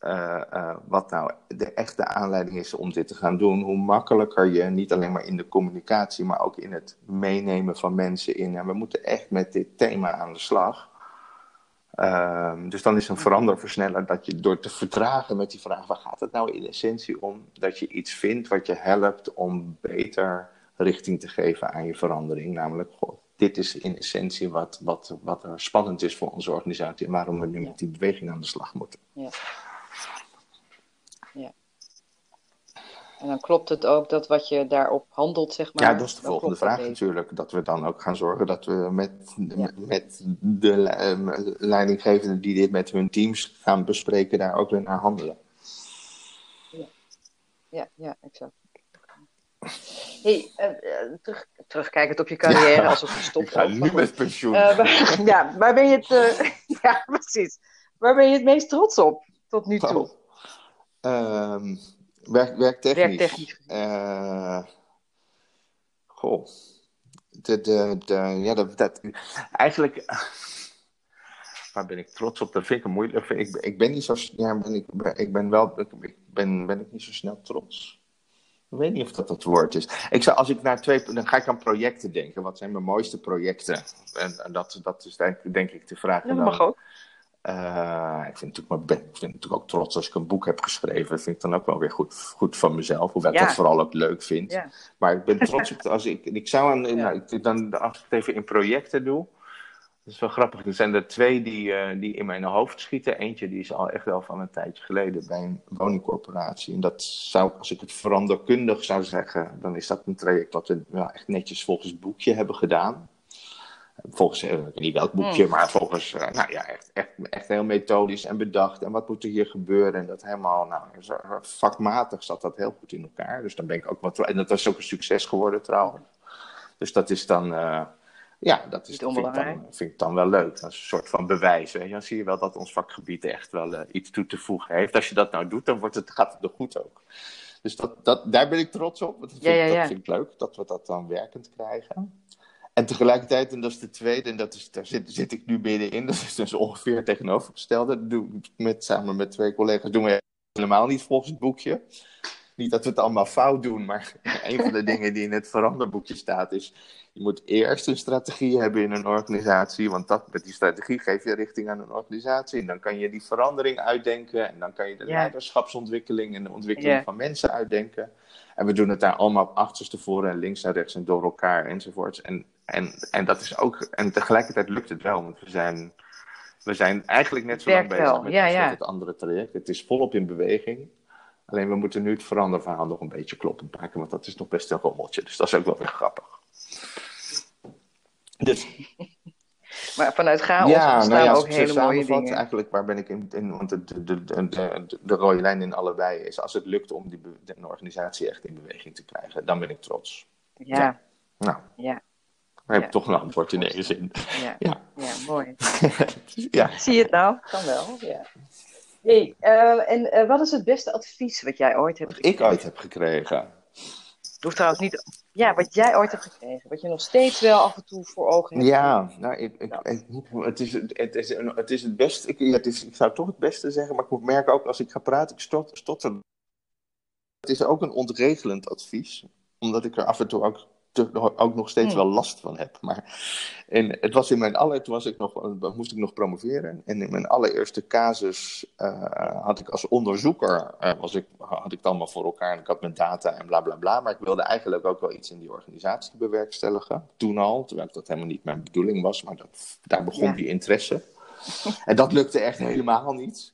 uh, 0.00 0.40
uh, 0.54 0.76
wat 0.86 1.10
nou 1.10 1.32
de 1.48 1.72
echte 1.74 2.04
aanleiding 2.04 2.56
is 2.56 2.74
om 2.74 2.92
dit 2.92 3.08
te 3.08 3.14
gaan 3.14 3.36
doen, 3.36 3.62
hoe 3.62 3.76
makkelijker 3.76 4.46
je 4.46 4.62
niet 4.62 4.92
alleen 4.92 5.12
maar 5.12 5.24
in 5.24 5.36
de 5.36 5.48
communicatie, 5.48 6.24
maar 6.24 6.40
ook 6.40 6.56
in 6.56 6.72
het 6.72 6.96
meenemen 7.04 7.76
van 7.76 7.94
mensen 7.94 8.36
in. 8.36 8.56
En 8.56 8.66
we 8.66 8.72
moeten 8.72 9.04
echt 9.04 9.30
met 9.30 9.52
dit 9.52 9.78
thema 9.78 10.12
aan 10.12 10.32
de 10.32 10.38
slag. 10.38 10.90
Uh, 11.94 12.52
dus 12.68 12.82
dan 12.82 12.96
is 12.96 13.08
een 13.08 13.16
veranderversneller 13.16 14.06
dat 14.06 14.26
je 14.26 14.36
door 14.36 14.60
te 14.60 14.70
vertragen 14.70 15.36
met 15.36 15.50
die 15.50 15.60
vraag: 15.60 15.86
waar 15.86 15.96
gaat 15.96 16.20
het 16.20 16.32
nou 16.32 16.52
in 16.52 16.66
essentie 16.66 17.22
om? 17.22 17.48
Dat 17.52 17.78
je 17.78 17.88
iets 17.88 18.14
vindt 18.14 18.48
wat 18.48 18.66
je 18.66 18.74
helpt 18.74 19.34
om 19.34 19.76
beter 19.80 20.48
richting 20.82 21.20
te 21.20 21.28
geven 21.28 21.72
aan 21.72 21.86
je 21.86 21.94
verandering. 21.94 22.54
Namelijk, 22.54 22.92
dit 23.36 23.56
is 23.56 23.76
in 23.76 23.96
essentie 23.96 24.50
wat, 24.50 24.80
wat, 24.82 25.18
wat 25.22 25.44
er 25.44 25.60
spannend 25.60 26.02
is 26.02 26.16
voor 26.16 26.30
onze 26.30 26.52
organisatie 26.52 27.06
en 27.06 27.12
waarom 27.12 27.40
we 27.40 27.46
nu 27.46 27.60
met 27.60 27.78
die 27.78 27.88
beweging 27.88 28.30
aan 28.30 28.40
de 28.40 28.46
slag 28.46 28.74
moeten. 28.74 29.00
Ja. 29.12 29.28
ja. 31.34 31.52
En 33.18 33.28
dan 33.28 33.40
klopt 33.40 33.68
het 33.68 33.86
ook 33.86 34.08
dat 34.08 34.26
wat 34.26 34.48
je 34.48 34.66
daarop 34.66 35.06
handelt, 35.08 35.52
zeg 35.54 35.74
maar. 35.74 35.84
Ja, 35.84 35.94
dat 35.94 36.06
is 36.06 36.14
de 36.14 36.22
volgende 36.22 36.56
vraag 36.56 36.80
natuurlijk. 36.80 37.36
Dat 37.36 37.52
we 37.52 37.62
dan 37.62 37.86
ook 37.86 38.02
gaan 38.02 38.16
zorgen 38.16 38.46
dat 38.46 38.64
we 38.64 38.88
met, 38.90 39.34
met 39.76 40.24
de 40.40 40.76
uh, 40.76 41.54
leidinggevenden 41.58 42.40
die 42.40 42.54
dit 42.54 42.70
met 42.70 42.90
hun 42.90 43.10
teams 43.10 43.58
gaan 43.60 43.84
bespreken, 43.84 44.38
daar 44.38 44.54
ook 44.54 44.70
weer 44.70 44.82
naar 44.82 44.98
handelen. 44.98 45.38
Ja, 46.70 46.86
ja, 47.68 47.88
ja 47.94 48.16
exact. 48.20 48.61
Hey, 50.22 50.52
uh, 50.56 51.14
terug, 51.22 51.46
terugkijkend 51.66 52.20
op 52.20 52.28
je 52.28 52.36
carrière, 52.36 52.88
als 52.88 53.00
het 53.00 53.10
gestopt 53.10 53.46
Ik 53.46 53.52
ga 53.52 53.66
nu 53.66 53.92
met 53.92 54.14
pensioen. 54.14 54.54
Uh, 54.54 55.18
ja, 55.24 55.56
waar 55.58 55.74
ben 55.74 55.88
je 55.88 55.96
het... 55.96 56.06
ja, 56.82 57.02
precies. 57.06 57.58
Waar 57.98 58.14
ben 58.14 58.26
je 58.26 58.32
het 58.32 58.44
meest 58.44 58.68
trots 58.68 58.98
op 58.98 59.24
tot 59.48 59.66
nu 59.66 59.78
toe? 59.78 59.88
Oh. 59.98 60.10
Um, 61.04 61.78
werk, 62.22 62.56
werktechnisch. 62.56 63.16
Werktechnisch. 63.16 63.58
goh. 66.06 66.46
De, 67.30 67.60
de, 67.60 67.98
de, 68.04 68.14
ja, 68.42 68.54
dat, 68.54 68.78
dat, 68.78 69.00
eigenlijk 69.52 70.04
waar 71.72 71.86
ben 71.86 71.98
ik 71.98 72.08
trots 72.08 72.40
op? 72.40 72.52
Dat 72.52 72.66
vind 72.66 72.78
ik 72.78 72.84
een 72.84 72.92
moeilijk. 72.92 73.28
Ik, 73.28 73.56
ik 73.56 73.78
ben 73.78 73.90
niet 73.90 74.04
zo. 74.04 74.14
Ja, 74.36 74.58
ben 74.58 74.74
ik, 74.74 74.86
ik 75.14 75.32
ben 75.32 75.50
wel. 75.50 75.80
Ik 75.80 76.16
ben, 76.26 76.66
ben 76.66 76.80
ik 76.80 76.92
niet 76.92 77.02
zo 77.02 77.12
snel 77.12 77.40
trots. 77.42 78.01
Ik 78.72 78.78
weet 78.78 78.92
niet 78.92 79.04
of 79.04 79.12
dat 79.12 79.28
het 79.28 79.44
woord 79.44 79.74
is. 79.74 79.88
Ik 80.10 80.22
zou, 80.22 80.36
als 80.36 80.48
ik 80.48 80.62
naar 80.62 80.80
twee, 80.80 81.02
dan 81.02 81.26
ga 81.26 81.36
ik 81.36 81.48
aan 81.48 81.58
projecten 81.58 82.12
denken. 82.12 82.42
Wat 82.42 82.58
zijn 82.58 82.72
mijn 82.72 82.84
mooiste 82.84 83.20
projecten? 83.20 83.82
En, 84.14 84.38
en 84.44 84.52
dat, 84.52 84.80
dat 84.82 85.04
is 85.04 85.16
denk, 85.16 85.38
denk 85.44 85.70
ik 85.70 85.88
de 85.88 85.96
vraag. 85.96 86.22
Ja, 86.22 86.34
dat 86.34 86.44
mag 86.44 86.60
ook. 86.60 86.78
Uh, 87.42 88.24
ik, 88.28 88.38
vind 88.38 88.58
natuurlijk, 88.58 88.90
ik 88.90 89.18
vind 89.18 89.32
natuurlijk 89.32 89.62
ook 89.62 89.68
trots 89.68 89.96
als 89.96 90.08
ik 90.08 90.14
een 90.14 90.26
boek 90.26 90.46
heb 90.46 90.60
geschreven. 90.60 91.10
Dat 91.10 91.22
vind 91.22 91.36
ik 91.36 91.42
dan 91.42 91.54
ook 91.54 91.66
wel 91.66 91.78
weer 91.78 91.90
goed, 91.90 92.14
goed 92.36 92.56
van 92.56 92.74
mezelf. 92.74 93.12
Hoewel 93.12 93.32
ik 93.32 93.38
dat 93.38 93.54
vooral 93.54 93.80
ook 93.80 93.92
leuk 93.92 94.22
vind. 94.22 94.52
Ja. 94.52 94.70
Maar 94.96 95.12
ik 95.12 95.24
ben 95.24 95.38
trots 95.38 95.72
op... 95.72 95.86
Als 95.86 96.06
ik, 96.06 96.24
ik 96.24 96.48
zou 96.48 96.70
aan, 96.70 96.96
nou, 96.96 97.40
dan, 97.40 97.80
als 97.80 97.98
ik 97.98 98.04
het 98.08 98.20
even 98.20 98.34
in 98.34 98.44
projecten 98.44 99.04
doe... 99.04 99.26
Dat 100.04 100.14
is 100.14 100.20
wel 100.20 100.28
grappig. 100.28 100.66
Er 100.66 100.74
zijn 100.74 100.94
er 100.94 101.06
twee 101.06 101.42
die, 101.42 101.68
uh, 101.68 102.00
die 102.00 102.14
in 102.14 102.26
mijn 102.26 102.44
hoofd 102.44 102.80
schieten. 102.80 103.18
Eentje 103.18 103.48
die 103.48 103.60
is 103.60 103.72
al 103.72 103.90
echt 103.90 104.04
wel 104.04 104.22
van 104.22 104.40
een 104.40 104.50
tijdje 104.50 104.84
geleden 104.84 105.26
bij 105.26 105.42
een 105.42 105.60
woningcorporatie. 105.68 106.74
En 106.74 106.80
dat 106.80 107.02
zou, 107.02 107.52
als 107.58 107.70
ik 107.70 107.80
het 107.80 107.92
veranderkundig 107.92 108.84
zou 108.84 109.04
zeggen, 109.04 109.58
dan 109.60 109.76
is 109.76 109.86
dat 109.86 110.02
een 110.06 110.14
traject 110.14 110.52
wat 110.52 110.68
we 110.68 110.82
wel 110.88 111.10
echt 111.10 111.28
netjes 111.28 111.64
volgens 111.64 111.90
het 111.90 112.00
boekje 112.00 112.34
hebben 112.34 112.54
gedaan. 112.54 113.08
Volgens, 114.10 114.42
uh, 114.42 114.58
niet 114.74 114.94
welk 114.94 115.12
boekje, 115.12 115.42
hmm. 115.42 115.50
maar 115.50 115.70
volgens, 115.70 116.14
uh, 116.14 116.30
nou 116.30 116.52
ja, 116.52 116.66
echt, 116.66 116.90
echt, 116.92 117.08
echt 117.30 117.48
heel 117.48 117.64
methodisch 117.64 118.24
en 118.24 118.36
bedacht. 118.36 118.82
En 118.82 118.92
wat 118.92 119.08
moet 119.08 119.24
er 119.24 119.30
hier 119.30 119.46
gebeuren? 119.46 120.00
En 120.00 120.06
dat 120.06 120.24
helemaal, 120.24 120.66
nou, 120.66 120.82
vakmatig 121.40 122.22
zat 122.22 122.40
dat 122.40 122.56
heel 122.56 122.76
goed 122.78 122.92
in 122.92 123.02
elkaar. 123.02 123.42
Dus 123.42 123.54
dan 123.54 123.66
ben 123.66 123.76
ik 123.76 123.90
ook 123.90 124.00
wat, 124.00 124.18
en 124.18 124.36
dat 124.36 124.48
was 124.48 124.68
ook 124.68 124.76
een 124.76 124.82
succes 124.82 125.26
geworden 125.26 125.62
trouwens. 125.62 126.04
Dus 126.78 126.92
dat 126.92 127.10
is 127.10 127.26
dan, 127.26 127.54
ja, 128.44 128.66
dat 128.70 128.88
is, 128.88 128.96
vind, 128.96 129.16
ik 129.16 129.34
dan, 129.34 129.66
vind 129.70 129.90
ik 129.90 129.98
dan 129.98 130.14
wel 130.14 130.28
leuk. 130.28 130.60
Dat 130.60 130.70
is 130.70 130.76
een 130.76 130.86
soort 130.86 131.08
van 131.08 131.26
bewijs. 131.26 131.72
Hè? 131.72 131.88
Dan 131.88 132.02
zie 132.02 132.16
je 132.16 132.24
wel 132.24 132.38
dat 132.38 132.56
ons 132.56 132.72
vakgebied 132.72 133.24
echt 133.24 133.50
wel 133.50 133.74
uh, 133.74 133.80
iets 133.92 134.10
toe 134.10 134.26
te 134.26 134.36
voegen 134.36 134.74
heeft. 134.74 134.94
Als 134.94 135.08
je 135.08 135.14
dat 135.14 135.32
nou 135.32 135.48
doet, 135.48 135.66
dan 135.66 135.78
wordt 135.78 135.94
het, 135.94 136.10
gaat 136.10 136.32
het 136.32 136.42
er 136.42 136.56
goed 136.56 136.84
ook. 136.84 137.02
Dus 137.62 137.76
dat, 137.76 138.04
dat, 138.04 138.32
daar 138.32 138.48
ben 138.48 138.58
ik 138.58 138.70
trots 138.70 139.02
op. 139.02 139.20
Dat 139.20 139.30
vind, 139.30 139.42
ja, 139.42 139.52
ja, 139.52 139.64
ja. 139.64 139.78
dat 139.78 139.86
vind 139.86 139.98
ik 139.98 140.06
leuk, 140.06 140.38
dat 140.38 140.56
we 140.56 140.64
dat 140.64 140.86
dan 140.86 141.08
werkend 141.08 141.50
krijgen. 141.56 142.22
En 142.72 142.86
tegelijkertijd, 142.86 143.52
en 143.52 143.60
dat 143.60 143.70
is 143.70 143.78
de 143.78 143.90
tweede, 143.90 144.30
en 144.30 144.36
dat 144.36 144.54
is, 144.54 144.70
daar 144.70 144.86
zit, 144.86 145.12
zit 145.12 145.32
ik 145.32 145.46
nu 145.46 145.58
middenin, 145.58 146.06
dat 146.06 146.14
is 146.14 146.34
dus 146.34 146.54
ongeveer 146.54 147.04
tegenovergestelde. 147.04 147.96
Dat 147.96 148.10
doe 148.10 148.28
ik 148.36 148.50
met, 148.56 148.84
samen 148.84 149.16
met 149.16 149.30
twee 149.30 149.54
collega's 149.54 149.90
doen 149.90 150.04
we 150.04 150.22
helemaal 150.52 150.86
niet 150.86 151.02
volgens 151.02 151.30
het 151.30 151.38
boekje. 151.38 151.82
Niet 152.56 152.70
dat 152.70 152.84
we 152.84 152.90
het 152.90 152.98
allemaal 152.98 153.26
fout 153.26 153.62
doen, 153.62 153.84
maar 153.84 154.12
een 154.48 154.60
van 154.60 154.72
de 154.72 154.82
dingen 154.82 155.14
die 155.14 155.22
in 155.22 155.32
het 155.32 155.48
veranderboekje 155.48 156.14
staat 156.14 156.52
is 156.52 156.74
je 157.12 157.22
moet 157.22 157.42
eerst 157.44 157.86
een 157.86 157.96
strategie 157.96 158.60
hebben 158.60 158.82
in 158.82 158.90
een 158.90 159.06
organisatie, 159.06 159.90
want 159.90 160.08
dat, 160.08 160.32
met 160.32 160.44
die 160.44 160.52
strategie 160.52 160.98
geef 160.98 161.24
je 161.24 161.34
richting 161.34 161.70
aan 161.70 161.80
een 161.80 161.90
organisatie. 161.90 162.60
En 162.60 162.66
dan 162.66 162.80
kan 162.80 162.98
je 162.98 163.10
die 163.10 163.22
verandering 163.22 163.78
uitdenken 163.78 164.48
en 164.48 164.58
dan 164.58 164.72
kan 164.72 164.88
je 164.88 164.96
de 164.96 165.04
leiderschapsontwikkeling 165.04 166.34
en 166.34 166.44
de 166.44 166.50
ontwikkeling 166.50 167.04
van 167.04 167.16
mensen 167.16 167.50
uitdenken. 167.50 168.12
En 168.54 168.66
we 168.66 168.72
doen 168.72 168.88
het 168.88 169.00
daar 169.00 169.16
allemaal 169.16 169.44
op 169.44 169.56
achterstevoren 169.56 170.30
en 170.30 170.38
links 170.38 170.64
en 170.64 170.72
rechts 170.72 170.94
en 170.94 171.04
door 171.04 171.22
elkaar 171.22 171.66
enzovoorts. 171.66 172.20
En, 172.20 172.44
en, 172.64 172.94
en 173.10 173.24
dat 173.24 173.40
is 173.40 173.58
ook, 173.58 173.82
en 173.90 174.12
tegelijkertijd 174.12 174.68
lukt 174.68 174.88
het 174.88 175.02
wel, 175.02 175.22
want 175.22 175.40
we 175.40 175.50
zijn, 175.50 175.92
we 176.62 176.74
zijn 176.74 177.06
eigenlijk 177.06 177.44
net 177.44 177.62
zo 177.62 177.70
lang 177.70 177.88
bezig 177.88 178.22
met, 178.22 178.32
het 178.70 178.82
andere 178.82 179.14
traject. 179.14 179.52
Het 179.52 179.68
is 179.68 179.84
volop 179.84 180.14
in 180.14 180.26
beweging. 180.26 180.88
Alleen 181.44 181.68
we 181.68 181.74
moeten 181.74 182.02
nu 182.02 182.10
het 182.10 182.22
veranderverhaal 182.22 182.86
nog 182.86 183.00
een 183.00 183.08
beetje 183.08 183.36
kloppend 183.36 183.80
maken, 183.80 183.98
want 183.98 184.10
dat 184.10 184.26
is 184.26 184.36
nog 184.36 184.48
best 184.48 184.70
een 184.70 184.78
rommeltje. 184.78 185.22
Dus 185.22 185.36
dat 185.36 185.46
is 185.46 185.54
ook 185.54 185.64
wel 185.64 185.78
weer 185.78 185.86
grappig. 185.86 186.31
Dus. 188.42 188.66
Maar 189.96 190.12
vanuit 190.12 190.40
chaos 190.40 190.70
ja, 190.70 190.94
ontstaan 190.94 191.18
nou 191.18 191.24
ja, 191.24 191.40
ook 191.40 191.48
hele 191.48 191.80
mooie 191.80 192.04
dingen. 192.04 192.34
Eigenlijk, 192.34 192.70
waar 192.70 192.84
ben 192.84 192.98
ik 192.98 193.08
in... 193.08 193.28
in 193.30 193.50
want 193.50 193.68
de, 193.68 193.84
de, 193.84 194.04
de, 194.04 194.24
de, 194.24 194.98
de 195.00 195.14
rode 195.14 195.40
lijn 195.40 195.62
in 195.62 195.74
allebei 195.74 196.18
is... 196.18 196.40
als 196.40 196.52
het 196.52 196.66
lukt 196.66 196.92
om 196.92 197.08
die 197.08 197.20
de 197.44 197.68
organisatie 197.68 198.30
echt 198.30 198.44
in 198.44 198.54
beweging 198.54 198.94
te 198.94 199.04
krijgen... 199.04 199.46
dan 199.46 199.58
ben 199.58 199.70
ik 199.70 199.80
trots. 199.80 200.26
Ja. 200.56 200.76
ja. 200.76 201.00
Nou. 201.38 201.56
Ja. 201.76 202.02
Dan 202.66 202.76
heb 202.76 202.84
ik 202.84 202.90
toch 202.90 203.06
een 203.06 203.14
antwoord 203.14 203.52
in 203.52 203.62
één 203.62 203.84
zin. 203.84 204.10
Ja, 204.42 204.56
ja. 204.58 204.80
mooi. 205.26 205.54
ja. 206.50 206.78
Zie 206.78 206.94
je 206.94 207.02
het 207.02 207.10
nou? 207.10 207.38
Kan 207.50 207.64
wel, 207.64 207.96
ja. 208.00 208.26
Hey, 209.02 209.34
uh, 209.40 209.90
en 209.90 210.10
uh, 210.14 210.28
wat 210.28 210.40
is 210.40 210.50
het 210.50 210.64
beste 210.64 210.92
advies 210.92 211.42
wat 211.42 211.56
jij 211.56 211.76
ooit 211.76 211.98
hebt 211.98 212.14
gekregen? 212.14 212.38
ik 212.38 212.46
ooit 212.46 212.62
heb 212.62 212.78
gekregen? 212.78 213.52
Het 214.20 214.38
hoeft 214.40 214.56
trouwens 214.56 214.80
niet... 214.80 215.21
Ja, 215.32 215.54
wat 215.54 215.74
jij 215.74 215.96
ooit 215.96 216.10
hebt 216.10 216.22
gekregen. 216.22 216.70
Wat 216.70 216.80
je 216.80 216.88
nog 216.88 217.00
steeds 217.00 217.40
wel 217.40 217.58
af 217.58 217.76
en 217.76 217.84
toe 217.84 218.04
voor 218.04 218.26
ogen 218.26 218.56
hebt. 218.56 218.68
Ja, 218.68 219.10
nou, 219.18 219.36
ik, 219.36 219.54
ik, 219.58 219.72
het, 220.30 220.60
is, 220.60 220.72
het, 220.72 221.14
is, 221.14 221.28
het 221.54 221.70
is 221.70 221.82
het 221.82 221.96
beste... 221.96 222.28
Ik, 222.28 222.38
het 222.38 222.66
is, 222.66 222.84
ik 222.84 222.96
zou 222.96 223.14
toch 223.14 223.26
het 223.26 223.38
beste 223.38 223.70
zeggen, 223.70 223.96
maar 223.96 224.04
ik 224.10 224.20
merk 224.20 224.48
ook 224.48 224.66
als 224.66 224.80
ik 224.80 224.90
ga 224.90 224.98
praten, 224.98 225.36
ik 225.36 225.42
stot, 225.42 225.70
stotter. 225.72 226.10
Het 227.40 227.50
is 227.50 227.62
ook 227.62 227.82
een 227.82 227.90
ontregelend 227.90 228.70
advies. 228.70 229.24
Omdat 229.58 229.84
ik 229.84 229.96
er 229.96 230.04
af 230.04 230.20
en 230.20 230.28
toe 230.28 230.42
ook 230.42 230.66
ook 231.36 231.54
nog 231.54 231.68
steeds 231.68 231.94
hmm. 231.94 232.02
wel 232.02 232.12
last 232.12 232.40
van 232.40 232.58
heb. 232.58 232.78
Maar 232.80 233.04
en 233.68 233.98
het 234.00 234.14
was 234.14 234.30
in 234.30 234.38
mijn 234.38 234.56
aller, 234.56 234.82
toen 234.82 234.94
was 234.94 235.06
ik 235.06 235.18
nog, 235.18 235.34
moest 235.76 235.92
ik 235.92 235.98
nog 235.98 236.12
promoveren. 236.12 236.82
En 236.84 237.02
in 237.02 237.10
mijn 237.10 237.26
allereerste 237.26 237.86
casus 237.86 238.66
uh, 238.78 239.42
had 239.42 239.60
ik 239.60 239.68
als 239.68 239.88
onderzoeker, 239.88 240.74
uh, 240.80 240.92
was 241.00 241.14
ik, 241.14 241.26
had 241.38 241.72
ik 241.72 241.78
het 241.78 241.86
allemaal 241.86 242.06
voor 242.06 242.24
elkaar 242.24 242.52
en 242.52 242.58
ik 242.58 242.66
had 242.66 242.80
mijn 242.80 242.94
data 242.94 243.30
en 243.30 243.46
bla 243.46 243.60
bla 243.60 243.76
bla. 243.76 244.00
Maar 244.00 244.12
ik 244.12 244.18
wilde 244.18 244.42
eigenlijk 244.42 244.84
ook 244.84 245.00
wel 245.00 245.12
iets 245.12 245.30
in 245.30 245.38
die 245.38 245.52
organisatie 245.52 246.12
bewerkstelligen. 246.18 247.08
Toen 247.16 247.38
al, 247.38 247.64
terwijl 247.64 247.88
dat 247.92 248.08
helemaal 248.08 248.28
niet 248.28 248.44
mijn 248.44 248.62
bedoeling 248.62 249.02
was. 249.02 249.22
Maar 249.22 249.36
dat, 249.36 249.78
daar 249.82 250.04
begon 250.04 250.34
die 250.34 250.46
interesse. 250.46 251.02
En 251.84 251.96
dat 251.96 252.12
lukte 252.12 252.40
echt 252.40 252.58
helemaal 252.58 253.12
niet. 253.12 253.52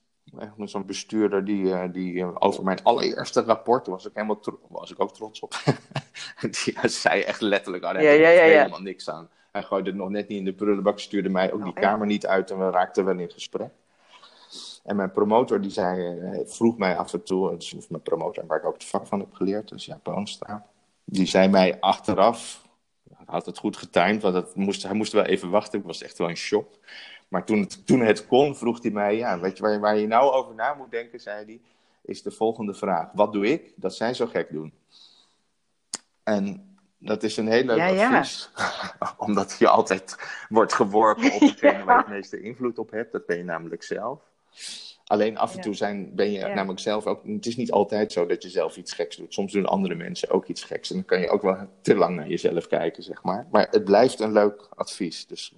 Met 0.57 0.71
zo'n 0.71 0.87
bestuurder 0.87 1.45
die, 1.45 1.65
uh, 1.65 1.83
die 1.93 2.13
uh, 2.13 2.29
over 2.39 2.65
mijn 2.65 2.83
allereerste 2.83 3.43
rapport, 3.43 3.87
was 3.87 4.07
ik, 4.07 4.11
helemaal 4.15 4.41
was 4.69 4.91
ik 4.91 5.01
ook 5.01 5.15
trots 5.15 5.41
op. 5.41 5.55
die 6.65 6.89
zei 6.89 7.23
echt 7.23 7.41
letterlijk, 7.41 7.85
oh, 7.85 7.93
daar 7.93 8.03
ja, 8.03 8.11
ja, 8.11 8.29
ja, 8.29 8.43
helemaal 8.43 8.81
niks 8.81 9.11
aan. 9.11 9.29
Hij 9.53 9.63
gooide 9.63 9.91
het 9.91 9.99
nog 9.99 10.09
net 10.09 10.29
niet 10.29 10.39
in 10.39 10.45
de 10.45 10.53
prullenbak, 10.53 10.99
stuurde 10.99 11.29
mij 11.29 11.53
ook 11.53 11.63
die 11.63 11.75
oh, 11.75 11.81
kamer 11.81 12.07
niet 12.07 12.27
uit 12.27 12.51
en 12.51 12.59
we 12.59 12.71
raakten 12.71 13.05
wel 13.05 13.19
in 13.19 13.31
gesprek. 13.31 13.71
En 14.85 14.97
mijn 14.97 15.13
promotor 15.13 15.61
die 15.61 15.71
zei, 15.71 16.19
uh, 16.19 16.41
vroeg 16.45 16.79
mij 16.79 16.97
af 16.97 17.13
en 17.13 17.23
toe, 17.23 17.57
dus 17.57 17.89
mijn 17.89 18.03
promotor 18.03 18.47
waar 18.47 18.59
ik 18.59 18.65
ook 18.65 18.75
het 18.75 18.85
vak 18.85 19.07
van 19.07 19.21
heb 19.21 19.33
geleerd, 19.33 19.69
dus 19.69 19.85
ja, 19.85 20.01
Boonstra. 20.03 20.67
Die 21.05 21.27
zei 21.27 21.49
mij 21.49 21.81
achteraf, 21.81 22.69
had 23.25 23.47
het 23.47 23.59
goed 23.59 23.77
getimed, 23.77 24.23
want 24.23 24.35
het 24.35 24.55
moest, 24.55 24.83
hij 24.83 24.95
moest 24.95 25.13
wel 25.13 25.25
even 25.25 25.51
wachten, 25.51 25.79
ik 25.79 25.85
was 25.85 26.03
echt 26.03 26.19
wel 26.19 26.29
in 26.29 26.37
shock. 26.37 26.69
Maar 27.29 27.45
toen 27.45 27.61
het, 27.61 27.87
toen 27.87 28.01
het 28.01 28.27
kon, 28.27 28.57
vroeg 28.57 28.83
hij 28.83 28.91
mij, 28.91 29.17
ja, 29.17 29.41
weet 29.41 29.57
je 29.57 29.63
waar, 29.63 29.81
waar 29.81 29.97
je 29.97 30.07
nou 30.07 30.33
over 30.33 30.55
na 30.55 30.75
moet 30.75 30.91
denken, 30.91 31.21
zei 31.21 31.45
hij, 31.45 31.61
is 32.03 32.23
de 32.23 32.31
volgende 32.31 32.75
vraag. 32.75 33.09
Wat 33.13 33.33
doe 33.33 33.47
ik 33.47 33.73
dat 33.77 33.95
zij 33.95 34.15
zo 34.15 34.27
gek 34.27 34.51
doen? 34.51 34.73
En 36.23 36.69
dat 36.99 37.23
is 37.23 37.37
een 37.37 37.49
heel 37.49 37.65
leuk 37.65 37.81
advies. 37.81 38.51
Omdat 39.17 39.57
je 39.59 39.69
altijd 39.69 40.17
wordt 40.49 40.73
geworpen 40.73 41.33
op 41.33 41.41
degene 41.57 41.85
waar 41.85 41.97
je 41.97 42.03
het 42.03 42.13
meeste 42.13 42.41
invloed 42.41 42.79
op 42.79 42.91
hebt. 42.91 43.13
Dat 43.13 43.27
ben 43.27 43.37
je 43.37 43.45
namelijk 43.45 43.83
zelf. 43.83 44.21
Alleen 45.05 45.39
af 45.39 45.55
en 45.55 45.61
toe 45.61 45.75
zijn, 45.75 46.15
ben 46.15 46.31
je 46.31 46.47
namelijk 46.47 46.81
zelf 46.81 47.07
ook. 47.07 47.25
Het 47.27 47.47
is 47.47 47.57
niet 47.57 47.73
altijd 47.73 48.13
zo 48.13 48.27
dat 48.27 48.43
je 48.43 48.49
zelf 48.49 48.77
iets 48.77 48.93
geks 48.93 49.17
doet. 49.17 49.33
Soms 49.33 49.53
doen 49.53 49.67
andere 49.67 49.95
mensen 49.95 50.31
ook 50.31 50.47
iets 50.47 50.65
geks. 50.65 50.91
En 50.91 50.97
dan 50.97 51.05
kan 51.05 51.21
je 51.21 51.29
ook 51.29 51.43
wel 51.43 51.69
te 51.81 51.95
lang 51.95 52.17
naar 52.17 52.29
jezelf 52.29 52.67
kijken, 52.67 53.03
zeg 53.03 53.23
maar. 53.23 53.47
Maar 53.51 53.69
het 53.71 53.85
blijft 53.85 54.21
een 54.21 54.33
leuk 54.33 54.69
advies. 54.75 55.27
Dus 55.27 55.53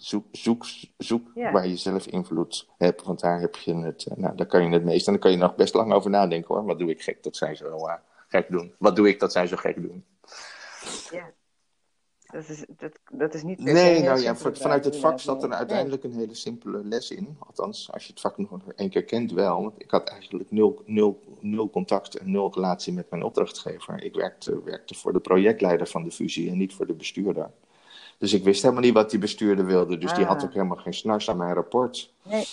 zoek, 0.00 0.26
zoek, 0.32 0.64
zoek 0.98 1.28
waar 1.34 1.66
je 1.66 1.76
zelf 1.76 2.06
invloed 2.06 2.68
hebt, 2.78 3.02
want 3.02 3.20
daar 3.20 3.40
heb 3.40 3.56
je 3.56 3.74
het, 3.74 4.06
eh, 4.06 4.16
nou, 4.16 4.36
daar 4.36 4.46
kan 4.46 4.64
je 4.64 4.72
het 4.72 4.84
meest. 4.84 5.06
En 5.06 5.12
dan 5.12 5.22
kan 5.22 5.30
je 5.30 5.36
nog 5.36 5.54
best 5.54 5.74
lang 5.74 5.92
over 5.92 6.10
nadenken 6.10 6.54
hoor. 6.54 6.64
Wat 6.64 6.78
doe 6.78 6.90
ik 6.90 7.02
gek 7.02 7.22
dat 7.22 7.36
zij 7.36 7.54
zo 7.54 7.76
uh, 7.76 7.94
gek 8.28 8.50
doen? 8.50 8.74
Wat 8.78 8.96
doe 8.96 9.08
ik 9.08 9.20
dat 9.20 9.32
zij 9.32 9.46
zo 9.46 9.56
gek 9.56 9.82
doen? 9.82 10.04
Ja. 11.10 11.32
Dat 12.34 12.48
is, 12.48 12.64
dat, 12.76 12.98
dat 13.12 13.34
is 13.34 13.42
niet. 13.42 13.58
Nee, 13.58 14.02
nou 14.02 14.20
ja, 14.20 14.36
vanuit 14.36 14.84
het 14.84 14.96
vak 14.96 15.20
zat 15.20 15.42
er 15.42 15.52
uiteindelijk 15.52 16.04
een 16.04 16.12
hele 16.12 16.34
simpele 16.34 16.84
les 16.84 17.10
in. 17.10 17.36
Althans, 17.38 17.92
als 17.92 18.04
je 18.04 18.10
het 18.10 18.20
vak 18.20 18.38
nog 18.38 18.60
één 18.76 18.90
keer 18.90 19.04
kent, 19.04 19.32
wel. 19.32 19.62
Want 19.62 19.82
ik 19.82 19.90
had 19.90 20.08
eigenlijk 20.08 20.50
nul, 20.50 20.82
nul, 20.84 21.22
nul 21.40 21.70
contact 21.70 22.18
en 22.18 22.30
nul 22.30 22.52
relatie 22.54 22.92
met 22.92 23.10
mijn 23.10 23.22
opdrachtgever. 23.22 24.04
Ik 24.04 24.14
werkte, 24.14 24.62
werkte 24.62 24.94
voor 24.94 25.12
de 25.12 25.20
projectleider 25.20 25.86
van 25.86 26.04
de 26.04 26.10
fusie 26.10 26.50
en 26.50 26.56
niet 26.56 26.74
voor 26.74 26.86
de 26.86 26.94
bestuurder. 26.94 27.50
Dus 28.18 28.32
ik 28.32 28.44
wist 28.44 28.62
helemaal 28.62 28.82
niet 28.82 28.94
wat 28.94 29.10
die 29.10 29.18
bestuurder 29.18 29.66
wilde. 29.66 29.98
Dus 29.98 30.14
die 30.14 30.24
had 30.24 30.36
ah. 30.36 30.44
ook 30.44 30.52
helemaal 30.52 30.76
geen 30.76 30.94
snars 30.94 31.30
aan 31.30 31.36
mijn 31.36 31.54
rapport. 31.54 32.12
Nee. 32.22 32.46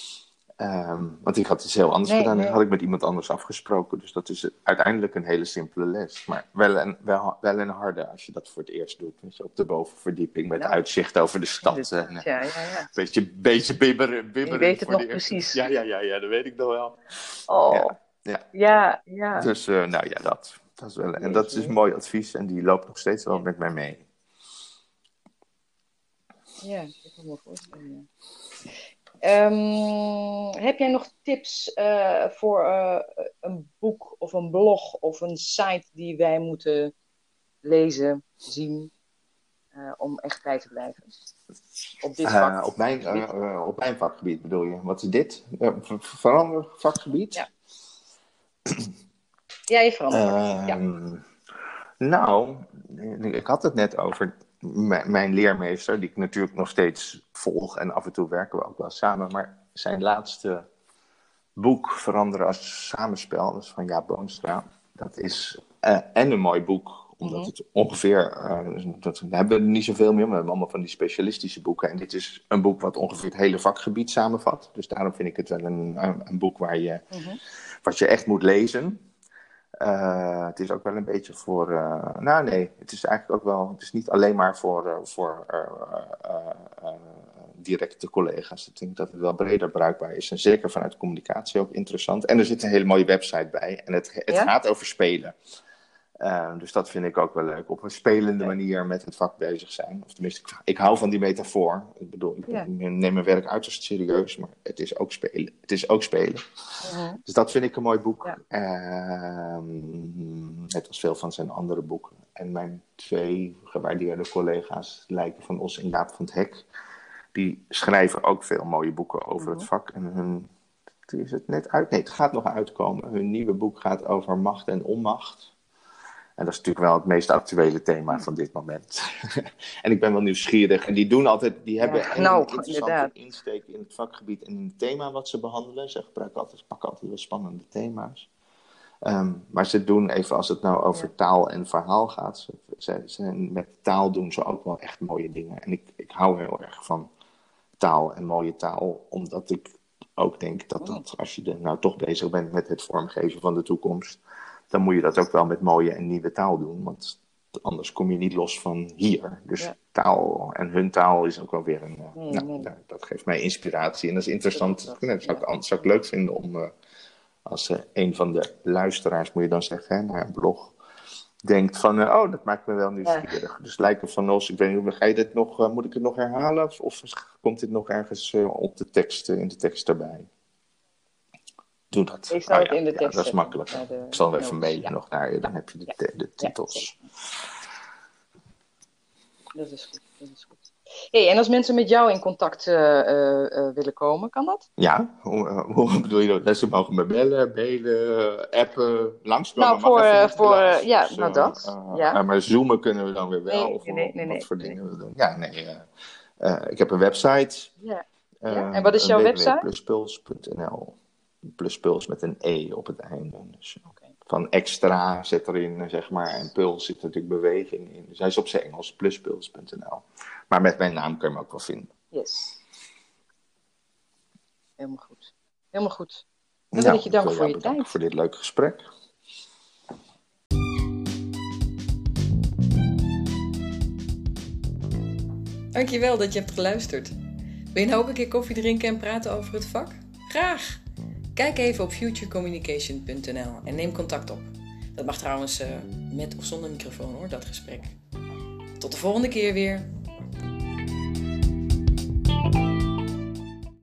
Ehm, 0.62 1.04
want 1.22 1.38
ik 1.38 1.46
had 1.46 1.64
iets 1.64 1.74
heel 1.74 1.94
anders 1.94 2.18
gedaan. 2.18 2.38
Nee. 2.38 2.48
had 2.48 2.62
ik 2.62 2.70
met 2.70 2.82
iemand 2.82 3.04
anders 3.04 3.30
afgesproken. 3.30 4.00
Dus 4.00 4.12
dat 4.12 4.30
is 4.30 4.50
uiteindelijk 4.64 5.16
een 5.16 5.26
hele 5.26 5.46
simpele 5.46 5.86
les. 5.86 6.26
Maar 6.26 6.46
wel 6.52 6.78
een, 6.78 6.98
wel, 7.02 7.38
wel 7.42 7.60
een 7.60 7.70
harde 7.70 8.08
als 8.08 8.26
je 8.26 8.32
dat 8.32 8.50
voor 8.50 8.62
het 8.62 8.72
eerst 8.72 9.00
doet. 9.00 9.14
Je, 9.30 9.44
op 9.44 9.56
de 9.56 9.66
bovenverdieping 9.66 10.50
met 10.50 10.60
nou, 10.60 10.72
uitzicht 10.72 11.18
over 11.18 11.40
de 11.40 11.46
stad. 11.46 11.90
Ja, 11.90 12.08
ja, 12.24 12.42
ja. 12.42 12.90
Beetje, 12.94 13.32
beetje 13.32 13.78
bibberen. 13.78 14.32
bibberen 14.32 14.52
je 14.54 14.58
weet 14.58 14.80
het 14.80 14.90
nog 14.90 15.08
precies. 15.08 15.54
Ja, 15.54 15.68
ja, 15.68 15.82
ja, 15.82 16.00
ja, 16.00 16.20
dat 16.20 16.30
weet 16.30 16.46
ik 16.46 16.56
nog 16.56 16.70
wel. 16.70 16.98
Oh, 17.46 17.92
ja. 18.22 18.48
Ja, 18.52 19.02
ja. 19.06 19.40
Dus 19.40 19.68
uh, 19.68 19.86
nou 19.86 20.10
ja, 20.10 20.20
dat. 20.22 20.60
dat 20.76 20.90
is 20.90 20.96
wel, 20.96 21.14
en 21.14 21.32
dat 21.32 21.52
is 21.52 21.68
mooi 21.68 21.94
advies 21.94 22.34
en 22.34 22.48
die 22.48 22.64
loopt 22.64 22.88
nog 22.88 22.98
steeds 22.98 23.24
wel 23.24 23.40
met 23.40 23.58
mij 23.58 23.72
mee. 23.72 24.06
Ja, 26.62 26.82
ik 26.82 27.12
kan 27.16 27.26
me 27.26 27.38
voorstellen. 27.44 28.10
Um, 29.20 30.62
heb 30.64 30.78
jij 30.78 30.92
nog 30.92 31.12
tips 31.22 31.72
uh, 31.76 32.30
voor 32.30 32.66
uh, 32.66 33.00
een 33.40 33.72
boek 33.80 34.16
of 34.18 34.34
een 34.34 34.52
blog 34.52 34.94
of 34.94 35.22
een 35.22 35.38
site 35.38 35.88
die 35.92 36.18
wij 36.18 36.40
moeten 36.40 36.94
lezen, 37.60 38.24
zien, 38.36 38.92
uh, 39.76 39.92
om 39.98 40.20
echt 40.20 40.44
bij 40.44 40.60
te 40.60 40.68
blijven? 40.68 41.04
Op 42.02 42.16
dit 42.16 42.30
vak? 42.30 42.66
op, 42.66 42.78
mijn, 42.78 43.08
op 43.68 43.78
mijn 43.78 43.98
vakgebied 43.98 44.42
bedoel 44.42 44.64
je? 44.64 44.82
Wat 44.82 45.02
is 45.02 45.10
dit? 45.10 45.46
verander 46.00 46.68
vakgebied? 46.76 47.34
Ja. 47.34 47.50
ja, 49.66 49.80
je 49.80 49.92
verandert. 49.92 50.68
ja. 50.68 50.78
Ehm, 50.78 51.16
nou, 51.98 52.56
ik 53.22 53.48
had 53.48 53.64
het 53.64 53.74
net 53.74 53.98
over 53.98 54.36
mijn 55.06 55.34
leermeester, 55.34 56.00
die 56.00 56.10
ik 56.10 56.18
natuurlijk 56.18 56.56
nog 56.56 56.70
steeds 56.70 57.28
volg 57.32 57.78
en 57.78 57.94
af 57.94 58.06
en 58.06 58.12
toe 58.12 58.30
werken 58.30 58.60
we 58.60 58.66
ook 58.66 58.78
wel 58.78 58.90
samen, 58.90 59.32
maar 59.32 59.58
zijn 59.74 60.02
laatste 60.02 60.64
boek, 61.54 61.92
Veranderen 61.92 62.48
als 62.48 62.88
Samenspel, 62.88 63.54
dat 63.54 63.64
is 63.64 63.72
van 63.72 63.86
Jaap 63.86 64.08
Boonstra. 64.08 64.64
Dat 64.92 65.18
is 65.18 65.62
uh, 65.82 66.00
en 66.14 66.32
een 66.32 66.40
mooi 66.40 66.62
boek, 66.62 67.14
omdat 67.18 67.40
mhm. 67.40 67.48
het 67.48 67.64
ongeveer, 67.72 68.38
uh, 68.38 68.94
dat, 69.00 69.20
we 69.20 69.36
hebben 69.36 69.72
niet 69.72 69.84
zoveel 69.84 70.14
meer, 70.14 70.28
we 70.28 70.34
hebben 70.34 70.50
allemaal 70.50 70.70
van 70.70 70.80
die 70.80 70.90
specialistische 70.90 71.62
boeken. 71.62 71.90
En 71.90 71.98
dit 71.98 72.14
is 72.14 72.46
een 72.48 72.62
boek 72.62 72.82
wat 72.82 72.98
ongeveer 72.98 73.30
het 73.30 73.40
hele 73.40 73.60
vakgebied 73.60 74.10
samenvat. 74.10 74.70
Dus 74.74 74.88
daarom 74.88 75.14
vind 75.14 75.28
ik 75.28 75.38
het 75.38 75.50
wel 75.50 75.64
een, 75.64 75.98
een, 76.24 76.38
boek 76.38 76.58
waar 76.58 76.78
je, 76.78 77.02
mhm. 77.10 77.36
wat 77.84 77.98
je 77.98 78.08
echt 78.08 78.26
moet 78.26 78.44
lezen. 78.44 79.11
Uh, 79.80 80.46
het 80.46 80.60
is 80.60 80.72
ook 80.72 80.84
wel 80.84 80.96
een 80.96 81.04
beetje 81.04 81.34
voor. 81.34 81.72
Uh, 81.72 82.16
nou, 82.20 82.44
nee, 82.44 82.70
het 82.80 82.92
is 82.92 83.06
eigenlijk 83.06 83.40
ook 83.40 83.54
wel. 83.54 83.70
Het 83.74 83.82
is 83.82 83.92
niet 83.92 84.10
alleen 84.10 84.36
maar 84.36 84.58
voor, 84.58 84.88
uh, 84.88 84.94
voor 85.04 85.46
directe 87.56 88.10
collega's. 88.10 88.68
Ik 88.68 88.80
denk 88.80 88.98
dat 88.98 89.12
het 89.12 89.20
wel 89.20 89.34
breder 89.34 89.70
bruikbaar 89.70 90.12
is. 90.12 90.32
En 90.32 90.40
zeker 90.40 90.72
vanuit 90.72 90.98
communicatie 90.98 91.60
ook 91.60 91.72
interessant. 91.72 92.26
En 92.26 92.40
er 92.40 92.46
zit 92.46 92.64
een 92.64 92.70
hele 92.70 92.86
mooie 92.86 93.06
website 93.06 93.48
bij. 93.52 93.82
En 93.86 93.94
het, 93.94 94.12
het 94.14 94.38
gaat 94.38 94.68
over 94.68 94.86
spelen. 94.86 95.36
Uh, 96.24 96.52
dus 96.58 96.72
dat 96.72 96.90
vind 96.90 97.06
ik 97.06 97.18
ook 97.18 97.34
wel 97.34 97.44
leuk. 97.44 97.70
Op 97.70 97.84
een 97.84 97.92
spelende 97.92 98.46
manier 98.46 98.86
met 98.86 99.06
het 99.06 99.16
vak 99.16 99.38
bezig 99.38 99.72
zijn. 99.72 100.02
Of 100.06 100.14
tenminste, 100.14 100.42
ik, 100.42 100.62
ik 100.64 100.78
hou 100.78 100.98
van 100.98 101.10
die 101.10 101.20
metafoor. 101.20 101.84
Ik 101.98 102.10
bedoel, 102.10 102.36
ik 102.38 102.68
neem 102.68 103.14
mijn 103.14 103.24
werk 103.24 103.46
uiterst 103.46 103.84
serieus, 103.84 104.38
maar 104.38 104.50
het 104.64 104.80
is 104.80 104.98
ook 104.98 105.12
spelen. 105.12 105.54
Het 105.62 105.72
is 105.72 105.90
ook 105.90 106.04
spelen. 106.04 106.42
Dus 107.24 107.34
dat 107.34 107.52
vind 107.52 107.64
ik 107.64 107.76
een 107.76 107.84
mooi 107.84 108.00
boek. 108.00 108.26
Uh, 108.50 109.58
net 110.68 110.88
als 110.88 111.00
veel 111.00 111.16
van 111.16 111.32
zijn 111.32 111.50
andere 111.50 111.82
boeken. 111.82 112.16
En 112.34 112.52
mijn 112.52 112.82
twee 112.96 113.58
gewaardeerde 113.64 114.30
collega's, 114.30 115.04
Lijken 115.08 115.44
van 115.44 115.60
Os 115.60 115.80
en 115.80 115.90
Jaap 115.90 116.10
van 116.12 116.26
het 116.26 116.34
Hek, 116.34 116.66
die 117.32 117.66
schrijven 117.70 118.24
ook 118.24 118.44
veel 118.44 118.64
mooie 118.64 118.92
boeken 118.92 119.26
over 119.26 119.50
het 119.52 119.62
uh-huh. 119.62 119.80
vak. 119.80 119.90
En 119.90 120.04
hun, 120.04 120.48
is 121.06 121.32
het 121.32 121.48
net 121.48 121.70
uit? 121.70 121.90
Nee, 121.90 122.00
het 122.00 122.10
gaat 122.10 122.32
nog 122.32 122.46
uitkomen. 122.46 123.10
Hun 123.10 123.32
nieuwe 123.32 123.54
boek 123.54 123.80
gaat 123.80 124.06
over 124.06 124.38
macht 124.38 124.68
en 124.68 124.84
onmacht. 124.84 125.60
En 126.42 126.48
dat 126.48 126.56
is 126.56 126.60
natuurlijk 126.60 126.86
wel 126.86 126.96
het 126.96 127.06
meest 127.06 127.30
actuele 127.30 127.82
thema 127.82 128.20
van 128.20 128.34
dit 128.34 128.54
moment. 128.54 129.02
en 129.82 129.92
ik 129.92 130.00
ben 130.00 130.12
wel 130.12 130.22
nieuwsgierig. 130.22 130.86
En 130.86 130.94
die 130.94 131.08
doen 131.08 131.28
altijd, 131.28 131.56
die 131.64 131.80
hebben 131.80 132.16
een 132.16 132.22
nou, 132.22 132.40
interessante 132.40 132.80
inderdaad. 132.80 133.12
insteek 133.14 133.64
in 133.68 133.80
het 133.80 133.94
vakgebied 133.94 134.44
en 134.44 134.58
in 134.58 134.66
het 134.66 134.80
thema 134.80 135.12
wat 135.12 135.28
ze 135.28 135.40
behandelen. 135.40 135.90
Ze 135.90 136.04
gebruiken 136.04 136.42
altijd, 136.42 136.64
pakken 136.68 136.90
altijd 136.90 137.10
wel 137.10 137.18
spannende 137.18 137.68
thema's. 137.68 138.30
Ehm, 139.00 139.32
maar 139.48 139.66
ze 139.66 139.84
doen 139.84 140.10
even, 140.10 140.36
als 140.36 140.48
het 140.48 140.62
nou 140.62 140.84
over 140.84 141.16
taal 141.16 141.50
en 141.50 141.68
verhaal 141.68 142.08
gaat, 142.08 142.48
ze, 142.78 143.04
ze, 143.06 143.24
met 143.34 143.68
taal 143.82 144.12
doen 144.12 144.32
ze 144.32 144.44
ook 144.44 144.64
wel 144.64 144.80
echt 144.80 145.00
mooie 145.00 145.32
dingen. 145.32 145.62
En 145.62 145.72
ik, 145.72 145.94
ik 145.96 146.12
hou 146.12 146.40
heel 146.40 146.62
erg 146.62 146.86
van 146.86 147.10
taal 147.78 148.14
en 148.14 148.26
mooie 148.26 148.56
taal, 148.56 149.06
omdat 149.10 149.50
ik 149.50 149.72
ook 150.14 150.40
denk 150.40 150.70
dat, 150.70 150.88
dat 150.88 151.14
als 151.18 151.36
je 151.36 151.44
er 151.52 151.60
nou 151.60 151.80
toch 151.80 151.96
bezig 151.96 152.30
bent 152.30 152.52
met 152.52 152.68
het 152.68 152.82
vormgeven 152.82 153.42
van 153.42 153.54
de 153.54 153.64
toekomst, 153.64 154.20
dan 154.72 154.82
moet 154.82 154.96
je 154.96 155.02
dat 155.02 155.18
ook 155.18 155.32
wel 155.32 155.46
met 155.46 155.62
mooie 155.62 155.92
en 155.92 156.08
nieuwe 156.08 156.32
taal 156.32 156.58
doen. 156.58 156.84
Want 156.84 157.22
anders 157.62 157.92
kom 157.92 158.12
je 158.12 158.18
niet 158.18 158.34
los 158.34 158.62
van 158.62 158.92
hier. 158.96 159.42
Dus 159.44 159.72
taal 159.92 160.50
en 160.54 160.70
hun 160.70 160.92
taal 160.92 161.26
is 161.26 161.42
ook 161.42 161.52
wel 161.52 161.64
weer 161.64 161.84
een. 161.84 161.98
Uh, 162.18 162.42
nou, 162.42 162.62
Dat 162.88 163.06
geeft 163.06 163.26
mij 163.26 163.42
inspiratie 163.42 164.10
en 164.10 164.16
dat 164.16 164.24
is 164.24 164.34
interessant. 164.34 164.86
Dat, 164.86 165.24
zou, 165.24 165.38
ik, 165.38 165.64
zou 165.64 165.80
ik 165.80 165.86
leuk 165.86 166.06
vinden 166.06 166.36
om. 166.36 166.56
Uh, 166.56 166.68
als 167.44 167.70
uh, 167.70 167.78
een 167.94 168.16
van 168.16 168.34
de 168.34 168.54
luisteraars, 168.64 169.34
moet 169.34 169.44
je 169.44 169.50
dan 169.50 169.64
zeggen, 169.64 169.96
hè, 169.96 170.02
naar 170.02 170.26
een 170.26 170.32
blog 170.32 170.74
denkt 171.44 171.78
van, 171.78 172.02
oh, 172.02 172.32
dat 172.32 172.44
maakt 172.44 172.68
me 172.68 172.74
wel 172.74 172.92
nieuwsgierig. 172.92 173.42
Ja. 173.58 173.64
Dus 173.64 173.78
lijken 173.78 174.10
van 174.10 174.30
ons, 174.30 174.50
ik 174.50 174.58
weet 174.58 174.84
niet, 174.84 174.94
ga 174.94 175.06
je 175.06 175.14
dit 175.14 175.34
nog, 175.34 175.74
moet 175.74 175.86
ik 175.86 175.94
het 175.94 176.04
nog 176.04 176.16
herhalen? 176.16 176.64
Of, 176.64 176.80
of 176.80 177.02
komt 177.42 177.60
dit 177.60 177.70
nog 177.70 177.90
ergens 177.90 178.34
op 178.48 178.78
de 178.78 178.90
tekst, 178.90 179.30
in 179.30 179.48
de 179.48 179.56
tekst 179.56 179.90
erbij? 179.90 180.28
Doe 181.92 182.06
dat. 182.06 182.32
Ik 182.34 182.44
zal 182.44 182.60
het 182.60 182.72
in 182.72 182.84
de 182.84 182.94
tekst. 182.94 183.16
dat 183.16 183.26
is 183.26 183.32
makkelijk. 183.32 183.70
ik 183.70 184.14
zal 184.16 184.38
even 184.38 184.58
mailen 184.58 184.92
nog 184.92 185.10
naar 185.10 185.34
je, 185.34 185.40
dan 185.40 185.54
heb 185.54 185.70
je 185.70 185.78
de, 185.78 186.14
de 186.16 186.30
titels. 186.36 186.98
Dat 189.54 189.72
is 189.72 189.86
goed. 189.86 190.02
Dat 190.18 190.30
is 190.34 190.44
goed. 190.44 190.72
Hey, 191.12 191.30
en 191.30 191.38
als 191.38 191.48
mensen 191.48 191.76
met 191.76 191.90
jou 191.90 192.12
in 192.12 192.20
contact 192.20 192.68
uh, 192.68 192.76
uh, 192.76 193.74
willen 193.74 193.94
komen, 193.94 194.30
kan 194.30 194.46
dat? 194.46 194.70
Ja, 194.74 195.10
hoe, 195.22 195.50
hoe 195.74 196.02
bedoel 196.02 196.20
je 196.20 196.42
dat? 196.42 196.58
Ze 196.58 196.68
mogen 196.68 196.96
me 196.96 197.06
bellen, 197.06 197.52
mailen, 197.56 198.50
appen, 198.50 199.20
langskomen. 199.24 199.70
Nou, 199.70 199.80
voor, 199.80 200.30
voor 200.30 200.86
ja, 200.86 201.08
dus, 201.08 201.18
nou 201.18 201.34
dat. 201.34 201.78
ja. 201.96 202.22
maar 202.22 202.42
zoomen 202.42 202.80
kunnen 202.80 203.06
we 203.06 203.12
dan 203.12 203.30
weer 203.30 203.44
wel. 203.44 203.64
Nee, 203.64 203.74
of 203.74 203.86
nee, 203.86 204.12
nee, 204.14 204.28
wat 204.28 204.44
voor 204.44 204.58
dingen 204.58 204.90
we 204.90 204.98
doen. 204.98 205.14
Ja, 205.16 205.38
nee. 205.38 205.68
ik 206.70 206.78
heb 206.78 206.92
een 206.92 207.00
website. 207.00 207.70
Ja. 207.80 208.06
ja. 208.40 208.72
En 208.72 208.84
wat 208.84 208.94
is 208.94 209.06
jouw 209.06 209.22
website? 209.22 209.60
Pluspuls 211.56 212.08
met 212.08 212.22
een 212.22 212.36
E 212.40 212.74
op 212.74 212.88
het 212.88 213.00
einde. 213.00 213.38
Dus, 213.58 213.78
van 214.20 214.50
extra 214.50 215.24
zit 215.24 215.48
erin, 215.48 215.90
zeg 215.90 216.10
maar. 216.10 216.28
En 216.28 216.52
puls 216.52 216.86
zit 216.86 217.02
natuurlijk 217.02 217.34
beweging 217.34 217.94
in. 217.94 218.06
Dus 218.10 218.20
hij 218.20 218.28
is 218.28 218.38
op 218.38 218.48
zijn 218.48 218.64
Engels, 218.64 218.94
pluspuls.nl. 218.94 220.02
Maar 220.48 220.62
met 220.62 220.78
mijn 220.78 220.94
naam 220.94 221.18
kun 221.18 221.30
je 221.30 221.36
hem 221.36 221.44
ook 221.44 221.52
wel 221.52 221.60
vinden. 221.60 221.90
Yes. 222.08 222.60
Helemaal 224.76 225.04
goed. 225.06 225.34
Helemaal 225.70 225.96
goed. 225.96 226.28
Dan 226.70 226.84
wil 226.84 226.94
ik 226.94 227.00
je 227.00 227.10
danken 227.10 227.36
voor 227.36 227.48
je 227.48 227.58
tijd. 227.58 227.88
voor 227.88 228.00
dit 228.00 228.14
leuke 228.14 228.38
gesprek. 228.38 228.90
Dankjewel 235.72 236.18
dat 236.18 236.34
je 236.34 236.40
hebt 236.40 236.52
geluisterd. 236.52 237.10
Wil 237.74 237.84
je 237.84 237.86
nou 237.86 238.02
ook 238.02 238.08
een 238.08 238.14
keer 238.14 238.28
koffie 238.28 238.56
drinken 238.56 238.88
en 238.88 238.98
praten 238.98 239.32
over 239.32 239.54
het 239.54 239.66
vak? 239.66 239.88
Graag! 240.30 240.81
Kijk 241.42 241.58
even 241.58 241.84
op 241.84 241.92
futurecommunication.nl 241.92 243.60
en 243.64 243.76
neem 243.76 243.92
contact 243.92 244.30
op. 244.30 244.40
Dat 244.96 245.06
mag 245.06 245.18
trouwens 245.18 245.62
uh, 245.62 245.68
met 246.12 246.36
of 246.38 246.46
zonder 246.46 246.70
microfoon 246.70 247.14
hoor, 247.14 247.30
dat 247.30 247.46
gesprek. 247.46 247.80
Tot 248.78 248.92
de 248.92 248.98
volgende 248.98 249.28
keer 249.28 249.54
weer. 249.54 249.86